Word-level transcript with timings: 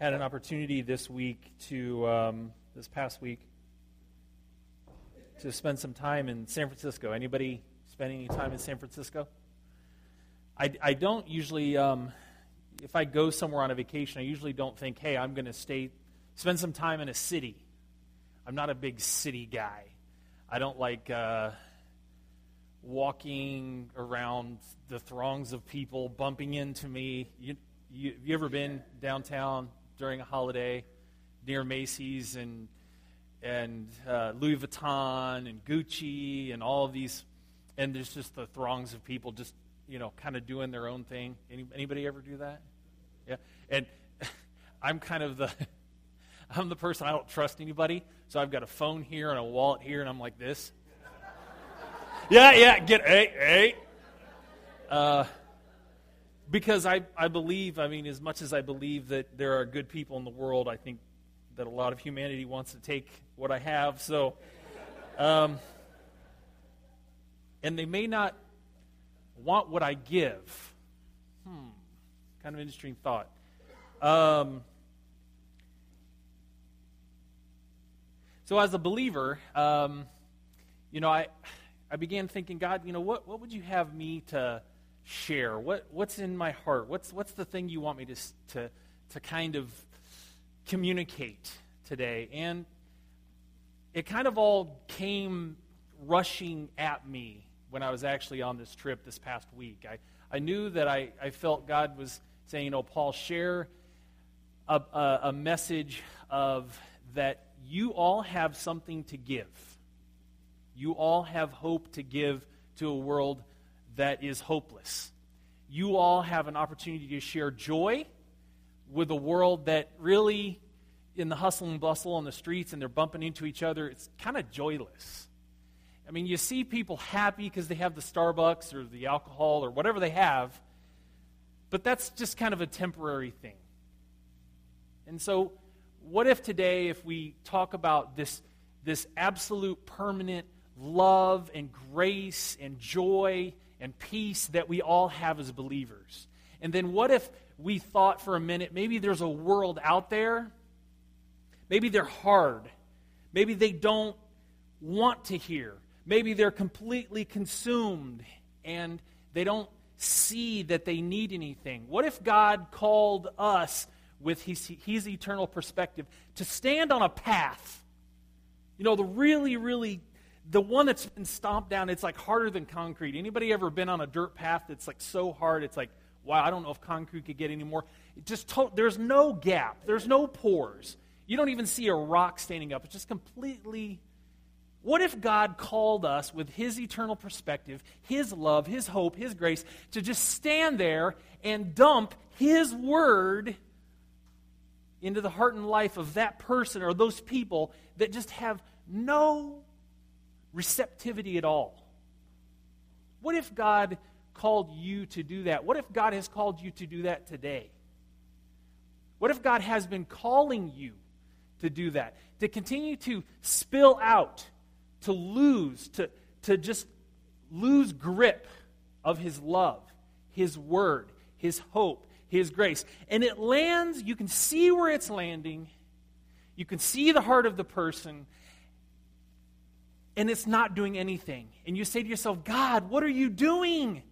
had 0.00 0.14
an 0.14 0.22
opportunity 0.22 0.80
this 0.80 1.10
week 1.10 1.52
to, 1.68 2.08
um, 2.08 2.52
this 2.74 2.88
past 2.88 3.20
week, 3.20 3.38
to 5.40 5.52
spend 5.52 5.78
some 5.78 5.92
time 5.92 6.30
in 6.30 6.46
San 6.46 6.68
Francisco. 6.68 7.12
Anybody 7.12 7.60
spend 7.92 8.10
any 8.14 8.26
time 8.26 8.50
in 8.52 8.58
San 8.58 8.78
Francisco? 8.78 9.28
I, 10.58 10.72
I 10.82 10.94
don't 10.94 11.28
usually, 11.28 11.76
um, 11.76 12.12
if 12.82 12.96
I 12.96 13.04
go 13.04 13.28
somewhere 13.28 13.62
on 13.62 13.70
a 13.70 13.74
vacation, 13.74 14.22
I 14.22 14.24
usually 14.24 14.54
don't 14.54 14.74
think, 14.74 14.98
hey, 14.98 15.18
I'm 15.18 15.34
going 15.34 15.44
to 15.44 15.52
stay, 15.52 15.90
spend 16.34 16.58
some 16.58 16.72
time 16.72 17.02
in 17.02 17.10
a 17.10 17.14
city. 17.14 17.56
I'm 18.46 18.54
not 18.54 18.70
a 18.70 18.74
big 18.74 19.00
city 19.00 19.44
guy. 19.44 19.84
I 20.50 20.58
don't 20.58 20.78
like 20.78 21.10
uh, 21.10 21.50
walking 22.82 23.90
around 23.98 24.60
the 24.88 24.98
throngs 24.98 25.52
of 25.52 25.66
people 25.66 26.08
bumping 26.08 26.54
into 26.54 26.88
me. 26.88 27.28
You, 27.38 27.56
you, 27.92 28.12
have 28.12 28.26
you 28.26 28.34
ever 28.34 28.48
been 28.48 28.82
downtown 29.02 29.68
during 30.00 30.20
a 30.20 30.24
holiday 30.24 30.82
near 31.46 31.62
Macy's 31.62 32.34
and 32.34 32.66
and 33.42 33.86
uh, 34.08 34.32
Louis 34.38 34.56
Vuitton 34.56 35.48
and 35.48 35.64
Gucci 35.64 36.52
and 36.52 36.62
all 36.62 36.84
of 36.84 36.92
these, 36.92 37.24
and 37.78 37.94
there's 37.94 38.12
just 38.12 38.34
the 38.34 38.46
throngs 38.48 38.92
of 38.92 39.04
people 39.04 39.32
just 39.32 39.54
you 39.88 39.98
know 39.98 40.12
kind 40.16 40.36
of 40.36 40.46
doing 40.46 40.70
their 40.70 40.88
own 40.88 41.04
thing. 41.04 41.36
Any, 41.50 41.66
anybody 41.74 42.06
ever 42.06 42.20
do 42.20 42.38
that? 42.38 42.60
Yeah, 43.28 43.36
and 43.68 43.86
I'm 44.82 44.98
kind 44.98 45.22
of 45.22 45.36
the 45.36 45.52
I'm 46.56 46.70
the 46.70 46.76
person 46.76 47.06
I 47.06 47.12
don't 47.12 47.28
trust 47.28 47.60
anybody, 47.60 48.02
so 48.28 48.40
I've 48.40 48.50
got 48.50 48.62
a 48.62 48.66
phone 48.66 49.02
here 49.02 49.30
and 49.30 49.38
a 49.38 49.44
wallet 49.44 49.82
here, 49.82 50.00
and 50.00 50.08
I'm 50.08 50.18
like 50.18 50.38
this. 50.38 50.72
yeah, 52.30 52.52
yeah, 52.52 52.78
get 52.80 53.06
hey 53.06 53.32
hey. 53.38 53.74
Uh, 54.90 55.24
because 56.50 56.84
I, 56.84 57.02
I 57.16 57.28
believe, 57.28 57.78
I 57.78 57.86
mean, 57.88 58.06
as 58.06 58.20
much 58.20 58.42
as 58.42 58.52
I 58.52 58.60
believe 58.60 59.08
that 59.08 59.38
there 59.38 59.58
are 59.58 59.64
good 59.64 59.88
people 59.88 60.16
in 60.16 60.24
the 60.24 60.30
world, 60.30 60.68
I 60.68 60.76
think 60.76 60.98
that 61.56 61.66
a 61.66 61.70
lot 61.70 61.92
of 61.92 62.00
humanity 62.00 62.44
wants 62.44 62.72
to 62.72 62.78
take 62.78 63.06
what 63.36 63.50
I 63.50 63.58
have. 63.58 64.00
So, 64.00 64.34
um, 65.16 65.58
and 67.62 67.78
they 67.78 67.86
may 67.86 68.06
not 68.06 68.34
want 69.44 69.68
what 69.68 69.82
I 69.82 69.94
give. 69.94 70.72
Hmm, 71.46 71.68
kind 72.42 72.54
of 72.54 72.60
interesting 72.60 72.96
thought. 73.02 73.28
Um, 74.02 74.62
so, 78.46 78.58
as 78.58 78.74
a 78.74 78.78
believer, 78.78 79.38
um, 79.54 80.06
you 80.90 81.00
know, 81.00 81.10
I, 81.10 81.28
I 81.90 81.96
began 81.96 82.26
thinking, 82.26 82.58
God, 82.58 82.82
you 82.84 82.92
know, 82.92 83.00
what, 83.00 83.28
what 83.28 83.40
would 83.40 83.52
you 83.52 83.62
have 83.62 83.94
me 83.94 84.22
to 84.28 84.62
share? 85.04 85.58
What, 85.58 85.86
what's 85.90 86.18
in 86.18 86.36
my 86.36 86.52
heart? 86.52 86.88
What's, 86.88 87.12
what's 87.12 87.32
the 87.32 87.44
thing 87.44 87.68
you 87.68 87.80
want 87.80 87.98
me 87.98 88.04
to, 88.06 88.16
to, 88.48 88.70
to 89.10 89.20
kind 89.20 89.56
of 89.56 89.70
communicate 90.66 91.50
today? 91.86 92.28
And 92.32 92.64
it 93.92 94.06
kind 94.06 94.26
of 94.28 94.38
all 94.38 94.80
came 94.88 95.56
rushing 96.06 96.68
at 96.78 97.08
me 97.08 97.46
when 97.70 97.82
I 97.82 97.90
was 97.90 98.04
actually 98.04 98.42
on 98.42 98.56
this 98.56 98.74
trip 98.74 99.04
this 99.04 99.18
past 99.18 99.48
week. 99.54 99.86
I, 99.88 99.98
I 100.30 100.38
knew 100.38 100.70
that 100.70 100.88
I, 100.88 101.10
I 101.20 101.30
felt 101.30 101.66
God 101.66 101.96
was 101.96 102.20
saying, 102.46 102.64
you 102.64 102.70
know, 102.70 102.82
Paul, 102.82 103.12
share 103.12 103.68
a, 104.68 104.80
a, 104.92 105.20
a 105.24 105.32
message 105.32 106.02
of 106.30 106.78
that 107.14 107.46
you 107.66 107.90
all 107.90 108.22
have 108.22 108.56
something 108.56 109.04
to 109.04 109.16
give. 109.16 109.46
You 110.76 110.92
all 110.92 111.22
have 111.22 111.52
hope 111.52 111.92
to 111.92 112.02
give 112.02 112.44
to 112.76 112.88
a 112.88 112.96
world 112.96 113.42
that 113.96 114.22
is 114.22 114.40
hopeless. 114.40 115.12
You 115.68 115.96
all 115.96 116.22
have 116.22 116.48
an 116.48 116.56
opportunity 116.56 117.08
to 117.08 117.20
share 117.20 117.50
joy 117.50 118.06
with 118.90 119.10
a 119.10 119.16
world 119.16 119.66
that 119.66 119.90
really, 119.98 120.60
in 121.16 121.28
the 121.28 121.36
hustle 121.36 121.68
and 121.68 121.80
bustle 121.80 122.14
on 122.14 122.24
the 122.24 122.32
streets 122.32 122.72
and 122.72 122.80
they're 122.80 122.88
bumping 122.88 123.22
into 123.22 123.46
each 123.46 123.62
other, 123.62 123.88
it's 123.88 124.08
kind 124.18 124.36
of 124.36 124.50
joyless. 124.50 125.28
I 126.08 126.12
mean, 126.12 126.26
you 126.26 126.36
see 126.36 126.64
people 126.64 126.96
happy 126.96 127.44
because 127.44 127.68
they 127.68 127.76
have 127.76 127.94
the 127.94 128.00
Starbucks 128.00 128.74
or 128.74 128.84
the 128.84 129.06
alcohol 129.06 129.64
or 129.64 129.70
whatever 129.70 130.00
they 130.00 130.10
have, 130.10 130.58
but 131.70 131.84
that's 131.84 132.10
just 132.10 132.36
kind 132.36 132.52
of 132.52 132.60
a 132.60 132.66
temporary 132.66 133.30
thing. 133.30 133.54
And 135.06 135.20
so, 135.20 135.52
what 136.02 136.26
if 136.26 136.42
today, 136.42 136.88
if 136.88 137.04
we 137.04 137.36
talk 137.44 137.74
about 137.74 138.16
this, 138.16 138.42
this 138.84 139.06
absolute 139.16 139.86
permanent 139.86 140.46
love 140.76 141.50
and 141.54 141.70
grace 141.92 142.56
and 142.60 142.78
joy 142.78 143.54
and 143.80 143.98
peace 143.98 144.46
that 144.48 144.68
we 144.68 144.82
all 144.82 145.08
have 145.08 145.40
as 145.40 145.50
believers. 145.50 146.26
And 146.60 146.72
then 146.72 146.92
what 146.92 147.10
if 147.10 147.28
we 147.58 147.78
thought 147.78 148.20
for 148.20 148.36
a 148.36 148.40
minute 148.40 148.72
maybe 148.72 148.98
there's 148.98 149.20
a 149.20 149.28
world 149.28 149.78
out 149.82 150.10
there? 150.10 150.50
Maybe 151.68 151.88
they're 151.88 152.04
hard. 152.04 152.68
Maybe 153.32 153.54
they 153.54 153.72
don't 153.72 154.16
want 154.80 155.26
to 155.26 155.36
hear. 155.36 155.74
Maybe 156.04 156.34
they're 156.34 156.50
completely 156.50 157.24
consumed 157.24 158.24
and 158.64 159.00
they 159.32 159.44
don't 159.44 159.68
see 159.96 160.62
that 160.64 160.84
they 160.84 161.00
need 161.00 161.32
anything. 161.32 161.86
What 161.88 162.04
if 162.04 162.22
God 162.22 162.66
called 162.70 163.28
us 163.38 163.86
with 164.20 164.42
his, 164.42 164.70
his 164.84 165.08
eternal 165.08 165.46
perspective 165.46 166.06
to 166.36 166.44
stand 166.44 166.92
on 166.92 167.02
a 167.02 167.08
path? 167.08 167.82
You 168.76 168.84
know, 168.84 168.96
the 168.96 169.04
really, 169.04 169.56
really 169.56 170.00
the 170.50 170.60
one 170.60 170.86
that's 170.86 171.06
been 171.06 171.24
stomped 171.24 171.70
down, 171.70 171.88
it's 171.88 172.02
like 172.02 172.16
harder 172.16 172.50
than 172.50 172.66
concrete. 172.66 173.14
Anybody 173.14 173.52
ever 173.52 173.70
been 173.70 173.88
on 173.88 174.00
a 174.00 174.06
dirt 174.06 174.34
path 174.34 174.64
that's 174.68 174.86
like 174.88 175.00
so 175.00 175.32
hard, 175.32 175.62
it's 175.62 175.76
like, 175.76 175.90
wow, 176.24 176.44
I 176.44 176.50
don't 176.50 176.62
know 176.62 176.70
if 176.70 176.80
concrete 176.80 177.26
could 177.26 177.36
get 177.36 177.50
any 177.50 177.64
more. 177.64 177.84
It 178.16 178.26
just 178.26 178.48
to- 178.48 178.70
there's 178.74 178.98
no 178.98 179.32
gap, 179.32 179.86
there's 179.86 180.08
no 180.08 180.26
pores. 180.26 180.96
You 181.26 181.36
don't 181.36 181.50
even 181.50 181.66
see 181.66 181.86
a 181.86 181.94
rock 181.94 182.40
standing 182.40 182.72
up. 182.72 182.84
It's 182.84 182.92
just 182.92 183.06
completely. 183.06 184.00
What 184.82 185.00
if 185.00 185.20
God 185.20 185.56
called 185.58 186.04
us 186.04 186.34
with 186.34 186.50
His 186.50 186.80
eternal 186.80 187.14
perspective, 187.14 187.82
His 188.02 188.32
love, 188.32 188.66
His 188.66 188.88
hope, 188.88 189.14
His 189.14 189.34
grace, 189.34 189.64
to 189.92 190.02
just 190.02 190.30
stand 190.30 190.80
there 190.80 191.14
and 191.44 191.74
dump 191.74 192.14
His 192.38 192.74
word 192.74 193.54
into 195.00 195.20
the 195.20 195.30
heart 195.30 195.54
and 195.54 195.68
life 195.68 195.96
of 195.96 196.14
that 196.14 196.40
person 196.40 196.82
or 196.82 196.92
those 196.92 197.20
people 197.20 197.72
that 197.98 198.12
just 198.12 198.30
have 198.30 198.60
no 198.88 199.62
receptivity 200.52 201.38
at 201.38 201.44
all? 201.44 201.82
What 203.20 203.34
if 203.34 203.54
God 203.54 203.98
called 204.34 204.70
you 204.72 205.06
to 205.06 205.22
do 205.22 205.44
that? 205.44 205.64
What 205.64 205.76
if 205.76 205.90
God 205.92 206.12
has 206.12 206.28
called 206.28 206.60
you 206.60 206.70
to 206.72 206.86
do 206.86 207.02
that 207.02 207.26
today? 207.26 207.70
What 209.18 209.30
if 209.30 209.42
God 209.42 209.60
has 209.60 209.86
been 209.86 210.06
calling 210.06 210.72
you 210.74 210.92
to 211.60 211.68
do 211.68 211.90
that? 211.90 212.16
To 212.40 212.48
continue 212.48 212.96
to 212.96 213.22
spill 213.42 213.98
out, 214.02 214.46
to 215.02 215.12
lose, 215.12 215.88
to, 215.90 216.10
to 216.42 216.56
just 216.56 216.86
lose 217.52 217.92
grip 217.92 218.46
of 219.04 219.18
His 219.18 219.38
love, 219.40 219.82
His 220.30 220.56
word, 220.56 221.12
His 221.36 221.58
hope, 221.70 222.06
His 222.28 222.48
grace. 222.48 222.86
And 223.08 223.22
it 223.22 223.38
lands, 223.38 224.02
you 224.02 224.16
can 224.16 224.28
see 224.28 224.70
where 224.70 224.90
it's 224.90 225.10
landing, 225.10 225.68
you 226.56 226.64
can 226.64 226.78
see 226.78 227.12
the 227.12 227.20
heart 227.20 227.44
of 227.44 227.58
the 227.58 227.64
person, 227.64 228.26
and 230.16 230.28
it's 230.28 230.46
not 230.46 230.74
doing 230.74 230.98
anything. 230.98 231.48
And 231.66 231.76
you 231.76 231.84
say 231.84 232.02
to 232.02 232.08
yourself, 232.08 232.44
God, 232.44 232.90
what 232.90 233.02
are 233.02 233.08
you 233.08 233.30
doing? 233.30 234.02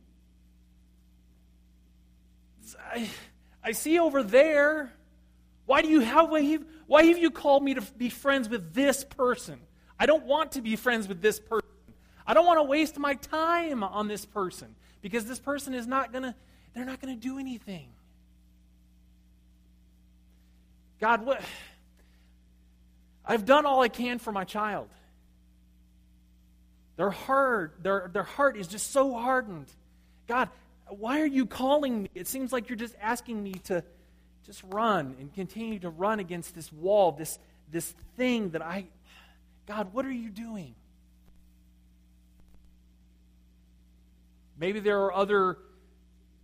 I, 2.92 3.08
I 3.62 3.72
see 3.72 3.98
over 3.98 4.22
there. 4.22 4.92
Why 5.66 5.82
do 5.82 5.88
you 5.88 6.00
have 6.00 6.30
why 6.86 7.02
have 7.04 7.18
you 7.18 7.30
called 7.30 7.62
me 7.62 7.74
to 7.74 7.82
be 7.82 8.08
friends 8.08 8.48
with 8.48 8.72
this 8.72 9.04
person? 9.04 9.60
I 9.98 10.06
don't 10.06 10.24
want 10.24 10.52
to 10.52 10.62
be 10.62 10.76
friends 10.76 11.08
with 11.08 11.20
this 11.20 11.38
person. 11.38 11.68
I 12.26 12.34
don't 12.34 12.46
want 12.46 12.58
to 12.58 12.62
waste 12.62 12.98
my 12.98 13.14
time 13.14 13.82
on 13.82 14.08
this 14.08 14.24
person 14.24 14.74
because 15.02 15.26
this 15.26 15.38
person 15.38 15.74
is 15.74 15.86
not 15.86 16.12
going 16.12 16.24
to 16.24 16.34
they're 16.74 16.84
not 16.84 17.00
going 17.00 17.14
to 17.14 17.20
do 17.20 17.38
anything. 17.38 17.88
God, 21.00 21.24
what 21.24 21.42
I've 23.24 23.44
done 23.44 23.66
all 23.66 23.82
I 23.82 23.88
can 23.88 24.18
for 24.18 24.32
my 24.32 24.44
child. 24.44 24.88
Their 26.98 27.10
heart, 27.10 27.76
their, 27.80 28.10
their 28.12 28.24
heart 28.24 28.56
is 28.56 28.66
just 28.66 28.90
so 28.90 29.14
hardened. 29.14 29.68
God, 30.26 30.50
why 30.88 31.20
are 31.20 31.26
you 31.26 31.46
calling 31.46 32.02
me? 32.02 32.10
It 32.12 32.26
seems 32.26 32.52
like 32.52 32.68
you're 32.68 32.76
just 32.76 32.96
asking 33.00 33.40
me 33.40 33.52
to 33.66 33.84
just 34.44 34.64
run 34.64 35.14
and 35.20 35.32
continue 35.32 35.78
to 35.78 35.90
run 35.90 36.18
against 36.18 36.56
this 36.56 36.72
wall, 36.72 37.12
this, 37.12 37.38
this 37.70 37.94
thing 38.16 38.50
that 38.50 38.62
I. 38.62 38.86
God, 39.66 39.94
what 39.94 40.06
are 40.06 40.12
you 40.12 40.28
doing? 40.28 40.74
Maybe 44.58 44.80
there 44.80 45.02
are 45.02 45.14
other 45.14 45.56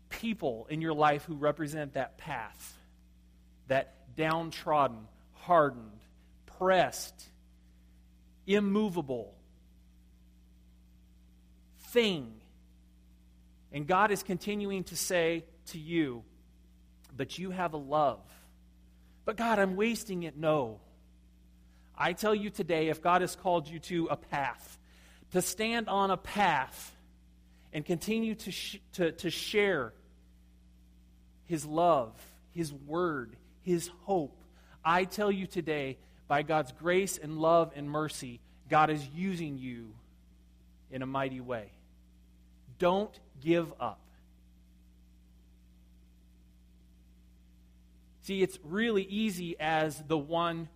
people 0.09 0.69
in 0.71 0.81
your 0.81 0.95
life 0.95 1.25
who 1.25 1.35
represent 1.35 1.95
that 1.95 2.17
path, 2.17 2.79
that 3.67 3.93
downtrodden, 4.15 5.09
hardened, 5.33 5.99
pressed, 6.47 7.29
immovable, 8.47 9.34
thing. 11.95 12.35
And 13.73 13.87
God 13.87 14.11
is 14.11 14.23
continuing 14.23 14.85
to 14.85 14.97
say 14.97 15.45
to 15.69 15.79
you, 15.79 16.23
but 17.17 17.39
you 17.39 17.51
have 17.51 17.73
a 17.75 17.79
love 17.79 18.21
But 19.25 19.37
God, 19.37 19.59
I'm 19.59 19.77
wasting 19.77 20.25
it. 20.25 20.37
No. 20.37 20.81
I 21.97 22.13
tell 22.13 22.35
you 22.35 22.51
today, 22.51 22.89
if 22.89 23.01
God 23.01 23.21
has 23.23 23.37
called 23.37 23.69
you 23.69 23.79
to 23.81 24.09
a 24.11 24.17
path, 24.17 24.79
to 25.33 25.41
stand 25.41 25.89
on 25.89 26.11
a 26.11 26.17
path 26.17 26.95
and 27.73 27.85
continue 27.85 28.35
to, 28.35 28.51
sh- 28.51 28.81
to, 28.95 29.13
to 29.13 29.31
share 29.31 29.93
His 31.47 31.65
love, 31.65 32.13
His 32.51 32.73
word, 32.73 33.37
His 33.63 33.91
hope, 34.03 34.37
I 34.85 35.05
tell 35.05 35.33
you 35.33 35.47
today, 35.47 35.97
by 36.29 36.43
God's 36.43 36.73
grace 36.73 37.19
and 37.19 37.39
love 37.39 37.73
and 37.77 37.89
mercy, 37.89 38.41
God 38.69 38.91
is 38.91 39.07
using 39.15 39.59
you 39.59 39.95
in 40.91 41.03
a 41.03 41.07
mighty 41.07 41.41
way. 41.41 41.74
Don't 42.79 43.19
give 43.41 43.73
up. 43.81 44.01
See, 48.23 48.43
it's 48.43 48.59
really 48.65 49.03
easy 49.03 49.57
as 49.61 50.03
the 50.09 50.17
one 50.17 50.69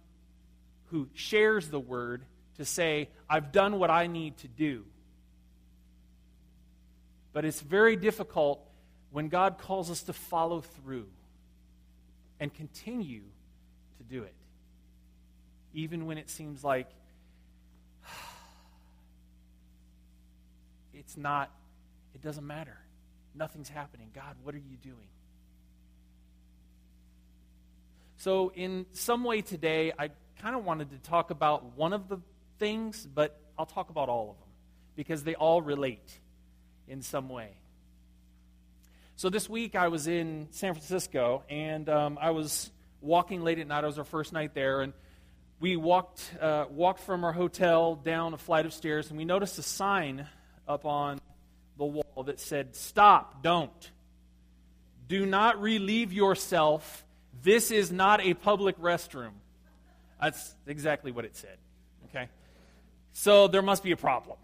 who 0.91 1.09
shares 1.15 1.69
the 1.71 1.81
word 1.81 2.25
to 2.59 2.65
say, 2.65 3.09
I've 3.29 3.53
done 3.53 3.79
what 3.79 3.91
I 3.91 4.07
need 4.07 4.37
to 4.39 4.49
do. 4.49 4.85
But 7.33 7.45
it's 7.45 7.61
very 7.61 7.97
difficult 7.97 8.61
when 9.11 9.29
God 9.29 9.59
calls 9.59 9.91
us 9.91 10.03
to 10.05 10.13
follow 10.13 10.61
through 10.61 11.07
and 12.41 12.53
continue 12.53 13.23
to 13.97 14.05
do 14.05 14.23
it, 14.25 14.35
even 15.73 16.07
when 16.07 16.19
it 16.19 16.29
seems 16.29 16.63
like 16.63 16.91
it's 20.93 21.17
not, 21.17 21.51
it 22.19 22.27
doesn't 22.27 22.47
matter. 22.47 22.77
Nothing's 23.35 23.69
happening. 23.69 24.11
God, 24.13 24.35
what 24.43 24.55
are 24.55 24.59
you 24.59 24.77
doing? 24.83 25.09
So, 28.17 28.51
in 28.55 28.87
some 28.93 29.23
way 29.23 29.43
today, 29.43 29.93
I 29.97 30.11
kind 30.43 30.57
of 30.57 30.65
wanted 30.65 30.91
to 30.91 30.99
talk 30.99 31.31
about 31.31 31.77
one 31.77 31.93
of 31.93 32.09
the 32.09 32.19
things, 32.59 33.07
but 33.07 33.41
I'll 33.57 33.67
talk 33.67 33.91
about 33.91 34.09
all 34.09 34.31
of 34.31 34.39
them 34.39 34.49
because 34.97 35.23
they 35.23 35.37
all 35.37 35.63
relate 35.63 36.19
in 36.89 37.03
some 37.03 37.29
way. 37.29 37.51
So, 39.15 39.31
this 39.31 39.49
week 39.49 39.77
I 39.77 39.87
was 39.87 40.09
in 40.09 40.49
San 40.51 40.75
Francisco 40.75 41.45
and 41.49 41.89
um, 41.89 42.19
I 42.21 42.31
was 42.33 42.73
walking 43.01 43.43
late 43.45 43.61
at 43.61 43.69
night. 43.69 43.85
It 43.85 43.87
was 43.87 43.99
our 43.99 44.05
first 44.05 44.33
night 44.33 44.55
there, 44.55 44.81
and 44.81 44.93
we 45.61 45.77
walked, 45.77 46.33
uh, 46.41 46.65
walked 46.69 47.01
from 47.01 47.23
our 47.23 47.33
hotel 47.33 47.95
down 47.95 48.35
a 48.35 48.39
flight 48.39 48.67
of 48.67 48.73
stairs, 48.73 49.11
and 49.11 49.17
we 49.17 49.25
noticed 49.25 49.57
a 49.61 49.63
sign 49.63 50.27
up 50.67 50.85
on 50.85 51.21
that 52.25 52.41
said, 52.41 52.75
Stop, 52.77 53.43
don't. 53.43 53.91
Do 55.07 55.25
not 55.25 55.61
relieve 55.61 56.13
yourself 56.13 57.05
this 57.43 57.71
is 57.71 57.93
not 57.93 58.21
a 58.21 58.35
public 58.35 58.79
restroom. 58.81 59.33
That's 60.21 60.55
exactly 60.67 61.13
what 61.13 61.25
it 61.25 61.37
said. 61.37 61.57
Okay? 62.09 62.29
So 63.13 63.49
there 63.49 63.63
must 63.63 63.83
be 63.83 63.93
a 63.93 63.97
problem 63.97 64.37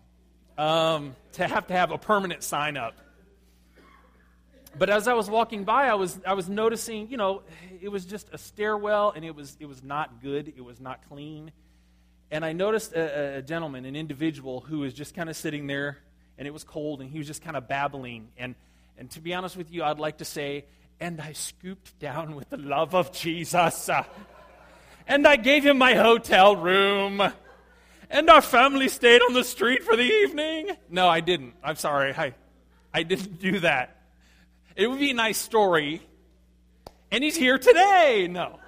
um, 0.56 1.16
to 1.32 1.46
have 1.46 1.66
to 1.68 1.74
have 1.74 1.90
a 1.90 1.98
permanent 1.98 2.42
sign 2.42 2.76
up. 2.76 2.96
But 4.76 4.90
as 4.90 5.06
I 5.06 5.14
was 5.14 5.30
walking 5.30 5.64
by, 5.64 5.86
I 5.86 5.94
was, 5.94 6.18
I 6.26 6.34
was 6.34 6.48
noticing, 6.48 7.08
you 7.08 7.16
know, 7.16 7.42
it 7.80 7.88
was 7.88 8.04
just 8.04 8.28
a 8.32 8.38
stairwell 8.38 9.12
and 9.14 9.24
it 9.24 9.34
was, 9.34 9.56
it 9.60 9.66
was 9.66 9.84
not 9.84 10.20
good, 10.20 10.52
it 10.56 10.64
was 10.64 10.80
not 10.80 11.08
clean. 11.08 11.52
And 12.32 12.44
I 12.44 12.52
noticed 12.52 12.92
a, 12.92 13.38
a 13.38 13.42
gentleman, 13.42 13.84
an 13.84 13.94
individual, 13.94 14.60
who 14.62 14.80
was 14.80 14.92
just 14.92 15.14
kind 15.14 15.30
of 15.30 15.36
sitting 15.36 15.68
there 15.68 15.98
and 16.38 16.46
it 16.48 16.52
was 16.52 16.64
cold 16.64 17.00
and 17.00 17.10
he 17.10 17.18
was 17.18 17.26
just 17.26 17.42
kind 17.42 17.56
of 17.56 17.68
babbling. 17.68 18.28
And, 18.36 18.54
and 18.98 19.10
to 19.12 19.20
be 19.20 19.34
honest 19.34 19.56
with 19.56 19.70
you, 19.72 19.82
I'd 19.82 19.98
like 19.98 20.18
to 20.18 20.24
say 20.24 20.64
and 21.00 21.20
I 21.20 21.32
scooped 21.32 21.98
down 21.98 22.34
with 22.34 22.50
the 22.50 22.56
love 22.56 22.94
of 22.94 23.12
Jesus. 23.12 23.88
Uh, 23.88 24.04
and 25.06 25.26
I 25.26 25.36
gave 25.36 25.64
him 25.64 25.78
my 25.78 25.94
hotel 25.94 26.56
room. 26.56 27.22
And 28.10 28.30
our 28.30 28.42
family 28.42 28.88
stayed 28.88 29.22
on 29.22 29.32
the 29.32 29.44
street 29.44 29.82
for 29.82 29.96
the 29.96 30.02
evening. 30.02 30.70
No, 30.88 31.08
I 31.08 31.20
didn't. 31.20 31.54
I'm 31.62 31.76
sorry. 31.76 32.14
I, 32.14 32.34
I 32.92 33.02
didn't 33.02 33.40
do 33.40 33.60
that. 33.60 34.02
It 34.76 34.86
would 34.86 34.98
be 34.98 35.10
a 35.10 35.14
nice 35.14 35.38
story. 35.38 36.00
And 37.10 37.24
he's 37.24 37.36
here 37.36 37.58
today. 37.58 38.28
No. 38.30 38.58